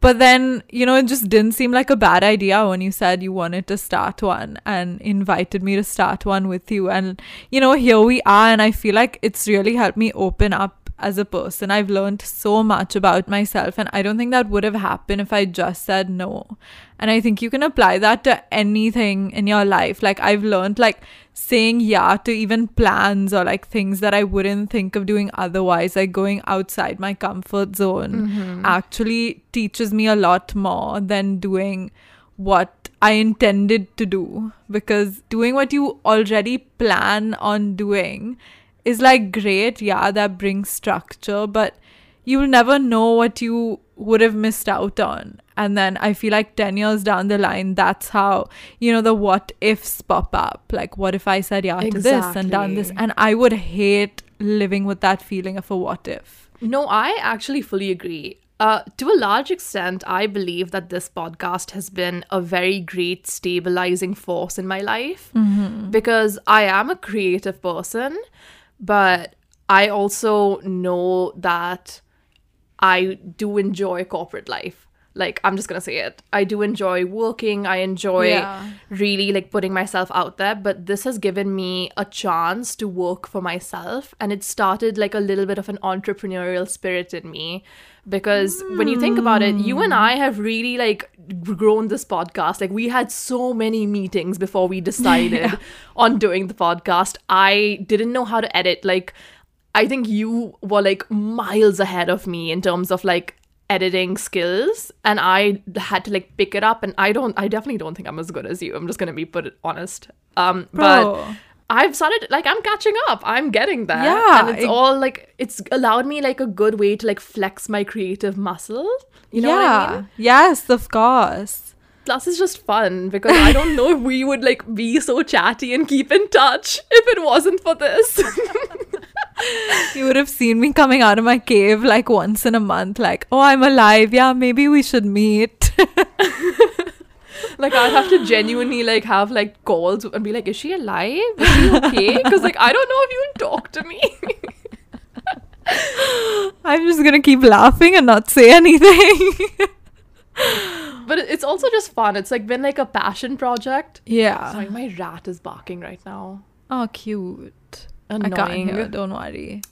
But 0.00 0.18
then, 0.18 0.62
you 0.70 0.86
know, 0.86 0.96
it 0.96 1.06
just 1.06 1.28
didn't 1.28 1.52
seem 1.52 1.72
like 1.72 1.90
a 1.90 1.96
bad 1.96 2.24
idea 2.24 2.66
when 2.66 2.80
you 2.80 2.90
said 2.90 3.22
you 3.22 3.32
wanted 3.32 3.66
to 3.66 3.76
start 3.76 4.22
one 4.22 4.58
and 4.64 4.98
invited 5.02 5.62
me 5.62 5.76
to 5.76 5.84
start 5.84 6.24
one 6.24 6.48
with 6.48 6.70
you. 6.70 6.88
And, 6.88 7.20
you 7.50 7.60
know, 7.60 7.74
here 7.74 8.00
we 8.00 8.22
are. 8.22 8.48
And 8.48 8.62
I 8.62 8.70
feel 8.70 8.94
like 8.94 9.18
it's 9.20 9.46
really 9.46 9.76
helped 9.76 9.98
me 9.98 10.10
open 10.12 10.54
up 10.54 10.79
as 11.00 11.18
a 11.18 11.24
person. 11.24 11.70
I've 11.70 11.90
learned 11.90 12.22
so 12.22 12.62
much 12.62 12.96
about 12.96 13.28
myself, 13.28 13.78
and 13.78 13.88
I 13.92 14.02
don't 14.02 14.18
think 14.18 14.30
that 14.30 14.48
would 14.48 14.64
have 14.64 14.74
happened 14.74 15.20
if 15.20 15.32
I 15.32 15.44
just 15.44 15.84
said 15.84 16.08
no. 16.08 16.58
And 16.98 17.10
I 17.10 17.20
think 17.20 17.40
you 17.40 17.50
can 17.50 17.62
apply 17.62 17.98
that 17.98 18.24
to 18.24 18.42
anything 18.52 19.30
in 19.30 19.46
your 19.46 19.64
life. 19.64 20.02
Like, 20.02 20.20
I've 20.20 20.44
learned, 20.44 20.78
like, 20.78 21.02
saying 21.32 21.80
yeah 21.80 22.16
to 22.16 22.30
even 22.30 22.68
plans 22.68 23.32
or 23.32 23.44
like 23.44 23.66
things 23.66 24.00
that 24.00 24.12
I 24.12 24.24
wouldn't 24.24 24.70
think 24.70 24.94
of 24.94 25.06
doing 25.06 25.30
otherwise, 25.34 25.96
like 25.96 26.12
going 26.12 26.42
outside 26.46 27.00
my 27.00 27.14
comfort 27.14 27.76
zone, 27.76 28.28
mm-hmm. 28.28 28.66
actually 28.66 29.42
teaches 29.52 29.92
me 29.92 30.06
a 30.06 30.16
lot 30.16 30.54
more 30.54 31.00
than 31.00 31.38
doing 31.38 31.90
what 32.36 32.90
I 33.00 33.12
intended 33.12 33.96
to 33.96 34.06
do. 34.06 34.52
Because 34.70 35.22
doing 35.30 35.54
what 35.54 35.72
you 35.72 35.98
already 36.04 36.58
plan 36.58 37.34
on 37.34 37.74
doing 37.74 38.36
is 38.84 39.00
like 39.00 39.32
great, 39.32 39.80
yeah, 39.82 40.10
that 40.10 40.38
brings 40.38 40.70
structure, 40.70 41.46
but 41.46 41.76
you'll 42.24 42.46
never 42.46 42.78
know 42.78 43.12
what 43.12 43.40
you 43.40 43.80
would 43.96 44.20
have 44.20 44.34
missed 44.34 44.68
out 44.68 44.98
on. 44.98 45.40
And 45.56 45.76
then 45.76 45.98
I 45.98 46.14
feel 46.14 46.30
like 46.32 46.56
10 46.56 46.76
years 46.78 47.02
down 47.02 47.28
the 47.28 47.36
line, 47.36 47.74
that's 47.74 48.08
how, 48.08 48.48
you 48.78 48.92
know, 48.92 49.02
the 49.02 49.12
what 49.12 49.52
ifs 49.60 50.00
pop 50.00 50.34
up. 50.34 50.70
Like, 50.72 50.96
what 50.96 51.14
if 51.14 51.28
I 51.28 51.42
said 51.42 51.64
yeah 51.64 51.80
to 51.80 51.98
this 51.98 52.36
and 52.36 52.50
done 52.50 52.74
this? 52.74 52.90
And 52.96 53.12
I 53.18 53.34
would 53.34 53.52
hate 53.52 54.22
living 54.38 54.84
with 54.84 55.00
that 55.00 55.20
feeling 55.20 55.58
of 55.58 55.70
a 55.70 55.76
what 55.76 56.08
if. 56.08 56.48
No, 56.62 56.86
I 56.86 57.16
actually 57.20 57.60
fully 57.60 57.90
agree. 57.90 58.38
Uh, 58.58 58.82
to 58.98 59.10
a 59.10 59.16
large 59.16 59.50
extent, 59.50 60.04
I 60.06 60.26
believe 60.26 60.70
that 60.70 60.90
this 60.90 61.08
podcast 61.08 61.70
has 61.70 61.88
been 61.88 62.24
a 62.30 62.42
very 62.42 62.78
great 62.80 63.26
stabilizing 63.26 64.14
force 64.14 64.58
in 64.58 64.66
my 64.66 64.80
life 64.80 65.30
because 65.90 66.38
I 66.46 66.64
am 66.64 66.90
a 66.90 66.96
creative 66.96 67.62
person, 67.62 68.18
but 68.80 69.36
I 69.68 69.88
also 69.88 70.60
know 70.60 71.32
that 71.36 72.00
I 72.80 73.14
do 73.36 73.58
enjoy 73.58 74.04
corporate 74.04 74.48
life. 74.48 74.88
Like, 75.20 75.40
I'm 75.44 75.56
just 75.56 75.68
gonna 75.68 75.80
say 75.80 75.98
it. 75.98 76.22
I 76.32 76.42
do 76.44 76.62
enjoy 76.62 77.04
working. 77.04 77.66
I 77.66 77.76
enjoy 77.76 78.28
Yeah. 78.28 78.70
really 78.88 79.30
like 79.30 79.50
putting 79.50 79.72
myself 79.72 80.10
out 80.12 80.38
there. 80.38 80.56
But 80.56 80.86
this 80.86 81.04
has 81.04 81.18
given 81.18 81.54
me 81.54 81.90
a 81.96 82.04
chance 82.04 82.74
to 82.76 82.88
work 82.88 83.28
for 83.28 83.40
myself. 83.40 84.14
And 84.18 84.32
it 84.32 84.42
started 84.42 84.98
like 84.98 85.14
a 85.14 85.20
little 85.20 85.46
bit 85.46 85.58
of 85.58 85.68
an 85.68 85.78
entrepreneurial 85.82 86.68
spirit 86.68 87.14
in 87.14 87.30
me. 87.30 87.62
Because 88.08 88.62
when 88.76 88.88
you 88.88 88.98
think 88.98 89.18
about 89.18 89.42
it, 89.42 89.56
you 89.56 89.80
and 89.82 89.92
hmm. 89.92 89.98
I 89.98 90.16
have 90.16 90.38
really 90.38 90.78
like 90.78 91.10
grown 91.42 91.88
this 91.88 92.04
podcast. 92.04 92.60
Like, 92.60 92.70
we 92.70 92.88
had 92.88 93.12
so 93.12 93.52
many 93.52 93.86
meetings 93.86 94.38
before 94.38 94.66
we 94.68 94.80
decided 94.80 95.58
on 95.96 96.18
doing 96.18 96.46
the 96.46 96.54
podcast. 96.54 97.18
I 97.28 97.84
didn't 97.86 98.12
know 98.12 98.24
how 98.24 98.40
to 98.40 98.56
edit. 98.56 98.84
Like, 98.84 99.12
I 99.74 99.86
think 99.86 100.08
you 100.08 100.56
were 100.62 100.82
like 100.82 101.08
miles 101.10 101.78
ahead 101.78 102.08
of 102.08 102.26
me 102.26 102.50
in 102.50 102.62
terms 102.62 102.90
of 102.90 103.04
like 103.04 103.36
editing 103.70 104.16
skills 104.16 104.90
and 105.04 105.20
I 105.20 105.62
had 105.76 106.04
to 106.06 106.12
like 106.12 106.36
pick 106.36 106.54
it 106.54 106.64
up 106.64 106.82
and 106.82 106.92
I 106.98 107.12
don't 107.12 107.32
I 107.38 107.48
definitely 107.48 107.78
don't 107.78 107.94
think 107.94 108.08
I'm 108.08 108.18
as 108.18 108.30
good 108.30 108.44
as 108.44 108.60
you. 108.62 108.74
I'm 108.76 108.86
just 108.86 108.98
to 108.98 109.12
be 109.12 109.24
put 109.24 109.46
it 109.46 109.56
honest. 109.64 110.10
Um 110.36 110.68
but 110.74 111.24
I've 111.70 111.94
started 111.94 112.26
like 112.30 112.46
I'm 112.46 112.60
catching 112.62 112.94
up. 113.08 113.22
I'm 113.24 113.50
getting 113.52 113.86
there. 113.86 114.02
Yeah, 114.02 114.40
And 114.40 114.48
it's 114.50 114.64
it- 114.64 114.68
all 114.68 114.98
like 114.98 115.34
it's 115.38 115.62
allowed 115.70 116.06
me 116.06 116.20
like 116.20 116.40
a 116.40 116.46
good 116.46 116.80
way 116.80 116.96
to 116.96 117.06
like 117.06 117.20
flex 117.20 117.68
my 117.68 117.84
creative 117.84 118.36
muscle. 118.36 118.88
You 119.30 119.42
know 119.42 119.48
yeah. 119.50 119.80
what 119.80 119.90
I 119.90 119.96
mean? 119.96 120.08
Yes, 120.16 120.68
of 120.68 120.88
course. 120.90 121.74
Plus 122.06 122.26
it's 122.26 122.38
just 122.38 122.64
fun 122.64 123.08
because 123.10 123.36
I 123.36 123.52
don't 123.52 123.76
know 123.76 123.90
if 123.96 124.00
we 124.00 124.24
would 124.24 124.42
like 124.42 124.64
be 124.74 124.98
so 124.98 125.22
chatty 125.22 125.72
and 125.72 125.86
keep 125.86 126.10
in 126.10 126.28
touch 126.30 126.80
if 126.90 127.16
it 127.16 127.22
wasn't 127.22 127.60
for 127.62 127.76
this. 127.76 128.20
You 129.94 130.04
would 130.04 130.16
have 130.16 130.28
seen 130.28 130.60
me 130.60 130.72
coming 130.72 131.02
out 131.02 131.18
of 131.18 131.24
my 131.24 131.38
cave 131.38 131.82
like 131.82 132.08
once 132.08 132.46
in 132.46 132.54
a 132.54 132.60
month, 132.60 132.98
like, 132.98 133.26
oh, 133.32 133.40
I'm 133.40 133.62
alive. 133.62 134.14
Yeah, 134.14 134.32
maybe 134.32 134.68
we 134.68 134.82
should 134.82 135.04
meet. 135.04 135.72
Like 137.58 137.74
I'd 137.74 137.92
have 137.92 138.08
to 138.10 138.24
genuinely 138.24 138.82
like 138.82 139.04
have 139.04 139.30
like 139.30 139.62
calls 139.64 140.04
and 140.04 140.22
be 140.24 140.32
like, 140.32 140.48
is 140.48 140.56
she 140.56 140.72
alive? 140.72 141.20
Is 141.38 141.48
she 141.48 141.70
okay? 141.76 142.22
Because 142.22 142.42
like 142.42 142.56
I 142.58 142.72
don't 142.72 142.88
know 142.88 143.00
if 143.02 143.10
you'll 143.12 143.50
talk 143.50 143.72
to 143.72 143.82
me. 143.84 144.00
I'm 146.64 146.86
just 146.86 147.02
gonna 147.02 147.20
keep 147.20 147.42
laughing 147.42 147.96
and 147.96 148.06
not 148.06 148.30
say 148.30 148.50
anything. 148.52 149.38
but 151.06 151.18
it's 151.18 151.44
also 151.44 151.68
just 151.70 151.92
fun. 151.92 152.16
It's 152.16 152.30
like 152.30 152.46
been 152.46 152.62
like 152.62 152.78
a 152.78 152.86
passion 152.86 153.36
project. 153.36 154.00
yeah. 154.06 154.52
Sorry, 154.52 154.68
my 154.68 154.94
rat 154.98 155.28
is 155.28 155.40
barking 155.40 155.80
right 155.80 156.00
now. 156.06 156.42
Oh, 156.70 156.88
cute. 156.92 157.52
I 158.10 158.18
can't 158.18 158.34
Annoying. 158.34 158.68
hear. 158.68 158.88
Don't 158.88 159.12
worry. 159.12 159.62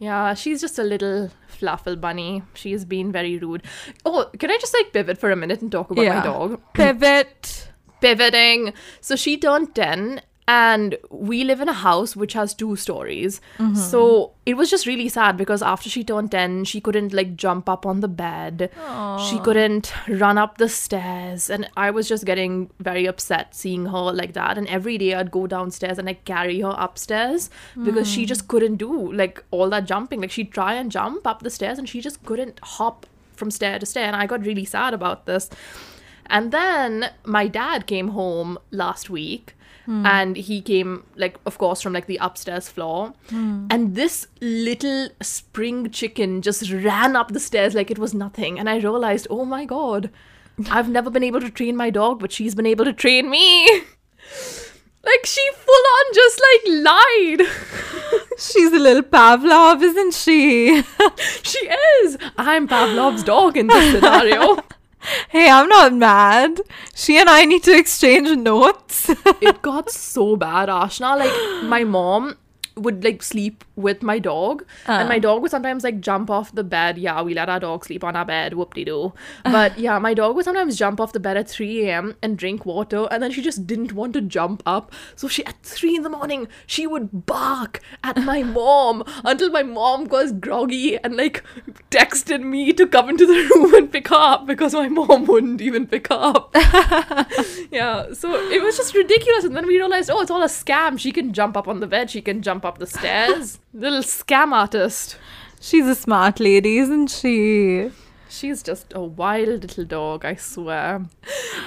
Yeah, 0.00 0.34
she's 0.34 0.60
just 0.60 0.78
a 0.78 0.82
little 0.84 1.30
fluffle 1.48 1.96
bunny. 1.96 2.42
She's 2.54 2.84
been 2.84 3.10
very 3.10 3.36
rude. 3.38 3.62
Oh, 4.04 4.30
can 4.38 4.50
I 4.50 4.58
just 4.58 4.72
like 4.74 4.92
pivot 4.92 5.18
for 5.18 5.30
a 5.30 5.36
minute 5.36 5.60
and 5.62 5.72
talk 5.72 5.90
about 5.90 6.02
Yeah. 6.04 6.18
my 6.18 6.24
dog? 6.24 6.60
Pivot. 6.72 7.64
pivoting. 8.00 8.72
So 9.00 9.16
she 9.16 9.36
turned 9.36 9.74
10 9.74 10.20
and 10.48 10.96
we 11.10 11.44
live 11.44 11.60
in 11.60 11.68
a 11.68 11.74
house 11.74 12.16
which 12.16 12.32
has 12.32 12.54
two 12.54 12.74
stories. 12.74 13.38
Mm-hmm. 13.58 13.74
So 13.74 14.32
it 14.46 14.54
was 14.54 14.70
just 14.70 14.86
really 14.86 15.10
sad 15.10 15.36
because 15.36 15.60
after 15.60 15.90
she 15.90 16.02
turned 16.02 16.30
10, 16.32 16.64
she 16.64 16.80
couldn't 16.80 17.12
like 17.12 17.36
jump 17.36 17.68
up 17.68 17.84
on 17.84 18.00
the 18.00 18.08
bed. 18.08 18.70
She 19.28 19.38
couldn't 19.40 19.92
run 20.08 20.38
up 20.38 20.56
the 20.56 20.70
stairs 20.70 21.50
and 21.50 21.68
I 21.76 21.90
was 21.90 22.08
just 22.08 22.24
getting 22.24 22.70
very 22.80 23.04
upset 23.04 23.54
seeing 23.54 23.86
her 23.86 24.10
like 24.10 24.32
that 24.32 24.56
and 24.56 24.66
every 24.68 24.96
day 24.96 25.12
I'd 25.12 25.30
go 25.30 25.46
downstairs 25.46 25.98
and 25.98 26.06
like 26.06 26.24
carry 26.24 26.60
her 26.60 26.74
upstairs 26.78 27.50
because 27.84 28.10
she 28.10 28.22
hmm. 28.22 28.28
just 28.28 28.48
couldn't 28.48 28.76
do 28.76 29.12
like 29.12 29.44
all 29.50 29.68
that 29.68 29.84
jumping. 29.84 30.22
Like 30.22 30.30
she'd 30.30 30.50
try 30.50 30.72
and 30.74 30.90
jump 30.90 31.26
up 31.26 31.42
the 31.42 31.50
stairs 31.50 31.78
and 31.78 31.86
she 31.86 32.00
just 32.00 32.24
couldn't 32.24 32.58
hop 32.62 33.04
from 33.34 33.50
stair 33.50 33.78
to 33.78 33.84
stair 33.84 34.06
and 34.06 34.16
I 34.16 34.26
got 34.26 34.46
really 34.46 34.64
sad 34.64 34.94
about 34.94 35.26
this. 35.26 35.50
And 36.24 36.52
then 36.52 37.10
my 37.24 37.48
dad 37.48 37.86
came 37.86 38.08
home 38.08 38.58
last 38.70 39.10
week 39.10 39.54
Hmm. 39.88 40.04
and 40.04 40.36
he 40.36 40.60
came 40.60 41.04
like 41.16 41.38
of 41.46 41.56
course 41.56 41.80
from 41.80 41.94
like 41.94 42.04
the 42.04 42.18
upstairs 42.20 42.68
floor 42.68 43.14
hmm. 43.30 43.68
and 43.70 43.94
this 43.94 44.26
little 44.42 45.08
spring 45.22 45.88
chicken 45.90 46.42
just 46.42 46.70
ran 46.70 47.16
up 47.16 47.32
the 47.32 47.40
stairs 47.40 47.74
like 47.74 47.90
it 47.90 47.98
was 47.98 48.12
nothing 48.12 48.58
and 48.58 48.68
I 48.68 48.80
realized, 48.80 49.26
"Oh 49.30 49.46
my 49.46 49.64
god. 49.64 50.10
I've 50.70 50.90
never 50.90 51.08
been 51.08 51.22
able 51.22 51.40
to 51.40 51.48
train 51.48 51.74
my 51.74 51.88
dog, 51.88 52.20
but 52.20 52.32
she's 52.32 52.54
been 52.54 52.66
able 52.66 52.84
to 52.84 52.92
train 52.92 53.30
me." 53.30 53.66
like 55.04 55.24
she 55.24 55.48
full 55.54 55.86
on 55.96 56.14
just 56.14 56.42
like 56.48 56.62
lied. 56.84 57.46
She's 58.38 58.72
a 58.72 58.78
little 58.78 59.02
Pavlov, 59.02 59.82
isn't 59.82 60.14
she? 60.14 60.82
she 61.42 61.58
is. 62.02 62.18
I'm 62.36 62.68
Pavlov's 62.68 63.24
dog 63.24 63.56
in 63.56 63.66
this 63.66 63.94
scenario. 63.94 64.58
Hey, 65.28 65.48
I'm 65.50 65.68
not 65.68 65.94
mad. 65.94 66.60
She 66.94 67.18
and 67.18 67.28
I 67.28 67.44
need 67.44 67.62
to 67.64 67.76
exchange 67.76 68.36
notes. 68.38 69.08
it 69.08 69.62
got 69.62 69.90
so 69.90 70.36
bad, 70.36 70.68
Ashna. 70.68 71.18
Like 71.18 71.64
my 71.64 71.84
mom 71.84 72.36
would 72.78 73.04
like 73.04 73.22
sleep 73.22 73.64
with 73.76 74.02
my 74.02 74.18
dog, 74.18 74.64
and 74.86 75.04
uh. 75.04 75.08
my 75.08 75.18
dog 75.18 75.42
would 75.42 75.50
sometimes 75.50 75.84
like 75.84 76.00
jump 76.00 76.30
off 76.30 76.52
the 76.52 76.64
bed. 76.64 76.98
Yeah, 76.98 77.22
we 77.22 77.34
let 77.34 77.48
our 77.48 77.60
dog 77.60 77.84
sleep 77.84 78.04
on 78.04 78.16
our 78.16 78.24
bed. 78.24 78.54
Whoop 78.54 78.74
de 78.74 78.84
doo. 78.84 79.12
Uh. 79.44 79.52
But 79.52 79.78
yeah, 79.78 79.98
my 79.98 80.14
dog 80.14 80.36
would 80.36 80.44
sometimes 80.44 80.76
jump 80.76 81.00
off 81.00 81.12
the 81.12 81.20
bed 81.20 81.36
at 81.36 81.48
3 81.48 81.84
a.m. 81.84 82.16
and 82.22 82.36
drink 82.38 82.66
water, 82.66 83.08
and 83.10 83.22
then 83.22 83.30
she 83.30 83.42
just 83.42 83.66
didn't 83.66 83.92
want 83.92 84.12
to 84.14 84.20
jump 84.20 84.62
up. 84.66 84.92
So 85.16 85.28
she 85.28 85.44
at 85.44 85.62
3 85.62 85.96
in 85.96 86.02
the 86.02 86.10
morning 86.10 86.48
she 86.66 86.86
would 86.86 87.26
bark 87.26 87.80
at 88.02 88.16
my 88.24 88.42
mom 88.58 89.04
until 89.24 89.50
my 89.50 89.62
mom 89.62 90.04
was 90.06 90.32
groggy 90.32 90.96
and 90.98 91.16
like 91.16 91.42
texted 91.90 92.42
me 92.42 92.72
to 92.72 92.86
come 92.86 93.08
into 93.08 93.26
the 93.26 93.48
room 93.54 93.74
and 93.74 93.92
pick 93.92 94.08
her 94.08 94.16
up 94.16 94.46
because 94.46 94.74
my 94.74 94.88
mom 94.88 95.24
wouldn't 95.26 95.60
even 95.60 95.86
pick 95.86 96.08
her 96.08 96.18
up. 96.18 96.54
Yeah, 97.70 98.12
so 98.12 98.34
it 98.50 98.62
was 98.62 98.76
just 98.76 98.94
ridiculous. 98.94 99.44
And 99.44 99.54
then 99.54 99.66
we 99.66 99.76
realized, 99.76 100.10
oh, 100.10 100.20
it's 100.20 100.30
all 100.30 100.42
a 100.42 100.46
scam. 100.46 100.98
She 100.98 101.12
can 101.12 101.32
jump 101.32 101.56
up 101.56 101.68
on 101.68 101.80
the 101.80 101.86
bed, 101.86 102.10
she 102.10 102.22
can 102.22 102.42
jump 102.42 102.64
up 102.68 102.78
the 102.78 102.86
stairs. 102.86 103.58
Little 103.72 104.02
scam 104.02 104.52
artist. 104.52 105.16
She's 105.60 105.86
a 105.86 105.94
smart 105.94 106.38
lady, 106.38 106.78
isn't 106.78 107.08
she? 107.08 107.90
She's 108.28 108.62
just 108.62 108.92
a 108.94 109.00
wild 109.00 109.62
little 109.62 109.84
dog, 109.84 110.24
I 110.24 110.34
swear. 110.34 111.06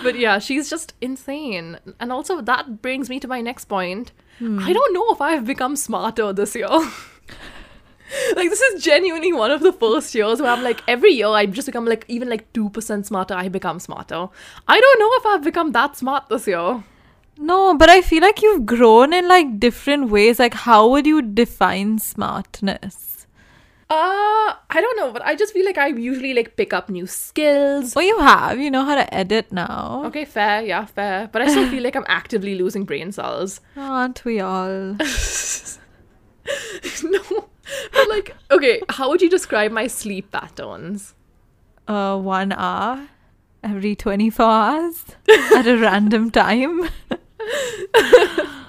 But 0.03 0.17
yeah, 0.17 0.37
she's 0.39 0.69
just 0.69 0.93
insane. 1.01 1.79
And 1.99 2.11
also, 2.11 2.39
that 2.41 2.81
brings 2.81 3.09
me 3.09 3.19
to 3.19 3.27
my 3.27 3.41
next 3.41 3.65
point. 3.65 4.11
Hmm. 4.37 4.59
I 4.59 4.71
don't 4.71 4.93
know 4.93 5.11
if 5.11 5.19
I've 5.19 5.45
become 5.45 5.75
smarter 5.75 6.31
this 6.31 6.55
year. 6.55 6.67
like 8.35 8.49
this 8.49 8.61
is 8.61 8.83
genuinely 8.83 9.33
one 9.33 9.51
of 9.51 9.61
the 9.61 9.73
first 9.73 10.13
years 10.13 10.41
where 10.41 10.51
I'm 10.51 10.63
like 10.63 10.83
every 10.87 11.11
year 11.11 11.27
I 11.27 11.45
just 11.45 11.65
become 11.65 11.85
like 11.85 12.05
even 12.07 12.29
like 12.29 12.51
two 12.53 12.69
percent 12.69 13.07
smarter. 13.07 13.33
I 13.33 13.49
become 13.49 13.79
smarter. 13.79 14.29
I 14.67 14.79
don't 14.79 14.99
know 14.99 15.11
if 15.13 15.25
I've 15.25 15.43
become 15.43 15.71
that 15.71 15.97
smart 15.97 16.29
this 16.29 16.47
year. 16.47 16.83
No, 17.41 17.75
but 17.75 17.89
I 17.89 18.01
feel 18.01 18.21
like 18.21 18.43
you've 18.43 18.67
grown 18.67 19.13
in 19.13 19.27
like 19.27 19.59
different 19.59 20.11
ways. 20.11 20.37
Like, 20.37 20.53
how 20.53 20.87
would 20.89 21.07
you 21.07 21.23
define 21.23 21.97
smartness? 21.97 23.25
Uh, 23.89 24.53
I 24.69 24.79
don't 24.79 24.95
know, 24.95 25.11
but 25.11 25.25
I 25.25 25.35
just 25.35 25.51
feel 25.51 25.65
like 25.65 25.77
I 25.77 25.87
usually 25.87 26.35
like 26.35 26.55
pick 26.55 26.71
up 26.71 26.87
new 26.87 27.07
skills. 27.07 27.97
Oh, 27.97 27.99
you 27.99 28.19
have. 28.19 28.59
You 28.59 28.69
know 28.69 28.85
how 28.85 28.93
to 28.95 29.11
edit 29.13 29.51
now. 29.51 30.03
Okay, 30.05 30.23
fair, 30.23 30.61
yeah, 30.61 30.85
fair. 30.85 31.29
But 31.31 31.41
I 31.41 31.49
still 31.49 31.67
feel 31.69 31.83
like 31.83 31.95
I'm 31.95 32.05
actively 32.07 32.55
losing 32.55 32.85
brain 32.85 33.11
cells. 33.11 33.59
Aren't 33.75 34.23
we 34.23 34.39
all? 34.39 34.77
no, 37.03 37.23
but 37.91 38.07
like, 38.07 38.35
okay, 38.51 38.81
how 38.87 39.09
would 39.09 39.21
you 39.21 39.29
describe 39.29 39.71
my 39.71 39.87
sleep 39.87 40.31
patterns? 40.31 41.15
Uh, 41.87 42.17
one 42.19 42.51
hour 42.53 43.07
every 43.63 43.95
24 43.95 44.45
hours 44.45 45.05
at 45.55 45.67
a 45.67 45.77
random 45.77 46.31
time. 46.31 46.87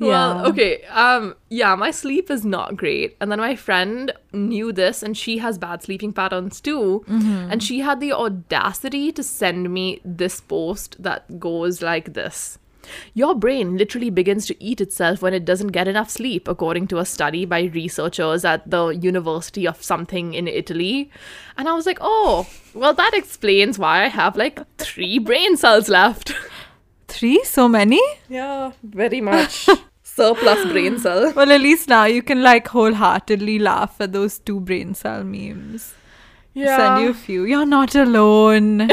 Well, 0.00 0.46
okay. 0.46 0.82
Um, 0.86 1.34
yeah, 1.48 1.74
my 1.74 1.90
sleep 1.90 2.30
is 2.30 2.44
not 2.44 2.76
great. 2.76 3.16
And 3.20 3.30
then 3.30 3.38
my 3.38 3.54
friend 3.54 4.12
knew 4.32 4.72
this 4.72 5.02
and 5.02 5.16
she 5.16 5.38
has 5.38 5.58
bad 5.58 5.82
sleeping 5.82 6.12
patterns 6.12 6.60
too. 6.60 7.04
And 7.50 7.62
she 7.62 7.80
had 7.80 8.00
the 8.00 8.12
audacity 8.12 9.12
to 9.12 9.22
send 9.22 9.72
me 9.72 10.00
this 10.04 10.40
post 10.40 11.02
that 11.02 11.38
goes 11.38 11.80
like 11.82 12.14
this. 12.14 12.58
Your 13.14 13.34
brain 13.34 13.78
literally 13.78 14.10
begins 14.10 14.44
to 14.46 14.62
eat 14.62 14.80
itself 14.80 15.22
when 15.22 15.32
it 15.32 15.46
doesn't 15.46 15.68
get 15.68 15.88
enough 15.88 16.10
sleep, 16.10 16.46
according 16.48 16.86
to 16.88 16.98
a 16.98 17.06
study 17.06 17.46
by 17.46 17.62
researchers 17.62 18.44
at 18.44 18.68
the 18.70 18.88
University 18.88 19.66
of 19.66 19.82
something 19.82 20.34
in 20.34 20.46
Italy. 20.46 21.10
And 21.56 21.66
I 21.66 21.72
was 21.72 21.86
like, 21.86 21.98
oh, 22.02 22.46
well, 22.74 22.92
that 22.92 23.14
explains 23.14 23.78
why 23.78 24.04
I 24.04 24.08
have 24.08 24.36
like 24.36 24.60
three 24.76 25.18
brain 25.18 25.56
cells 25.56 25.88
left. 25.88 26.34
Three? 27.14 27.44
So 27.44 27.68
many? 27.68 28.00
Yeah, 28.28 28.72
very 28.82 29.20
much. 29.20 29.68
Surplus 30.02 30.64
brain 30.72 30.98
cell. 30.98 31.32
Well, 31.34 31.52
at 31.52 31.60
least 31.60 31.88
now 31.88 32.04
you 32.06 32.22
can 32.22 32.42
like 32.42 32.66
wholeheartedly 32.68 33.60
laugh 33.60 34.00
at 34.00 34.12
those 34.12 34.38
two 34.38 34.58
brain 34.60 34.94
cell 34.94 35.22
memes. 35.22 35.94
Send 36.56 37.02
you 37.02 37.10
a 37.10 37.14
few. 37.14 37.44
You're 37.44 37.66
not 37.66 37.94
alone. 37.94 38.88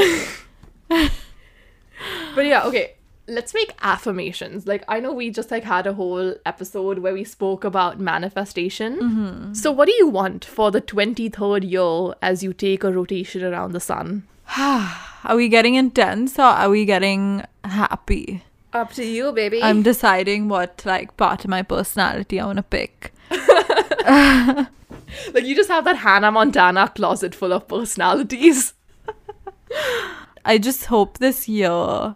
But 2.36 2.46
yeah, 2.46 2.64
okay. 2.66 2.96
Let's 3.28 3.54
make 3.54 3.74
affirmations. 3.82 4.66
Like 4.68 4.84
I 4.88 5.00
know 5.00 5.14
we 5.14 5.30
just 5.30 5.52
like 5.52 5.64
had 5.64 5.88
a 5.88 5.94
whole 5.94 6.36
episode 6.46 7.00
where 7.00 7.14
we 7.14 7.24
spoke 7.24 7.64
about 7.64 8.00
manifestation. 8.00 9.54
So 9.56 9.72
what 9.72 9.86
do 9.88 9.94
you 9.94 10.08
want 10.08 10.44
for 10.46 10.70
the 10.72 10.82
23rd 10.82 11.70
year 11.70 12.16
as 12.22 12.44
you 12.44 12.54
take 12.54 12.84
a 12.84 12.92
rotation 12.92 13.44
around 13.44 13.72
the 13.74 13.80
sun? 13.80 14.28
Are 15.24 15.36
we 15.36 15.50
getting 15.50 15.76
intense 15.76 16.38
or 16.40 16.44
are 16.44 16.70
we 16.70 16.86
getting 16.86 17.44
happy? 17.64 18.44
Up 18.74 18.94
to 18.94 19.06
you, 19.06 19.32
baby. 19.32 19.62
I'm 19.62 19.84
deciding 19.84 20.48
what 20.48 20.84
like 20.86 21.18
part 21.18 21.44
of 21.44 21.50
my 21.50 21.62
personality 21.62 22.40
I 22.40 22.46
want 22.46 22.58
to 22.58 22.64
pick. 22.64 23.14
like 25.34 25.44
you 25.44 25.56
just 25.56 25.70
have 25.70 25.86
that 25.86 25.98
Hannah 25.98 26.32
Montana 26.32 26.88
closet 26.88 27.36
full 27.36 27.54
of 27.54 27.68
personalities. 27.68 28.74
I 30.46 30.58
just 30.58 30.86
hope 30.86 31.18
this 31.18 31.48
year 31.48 32.16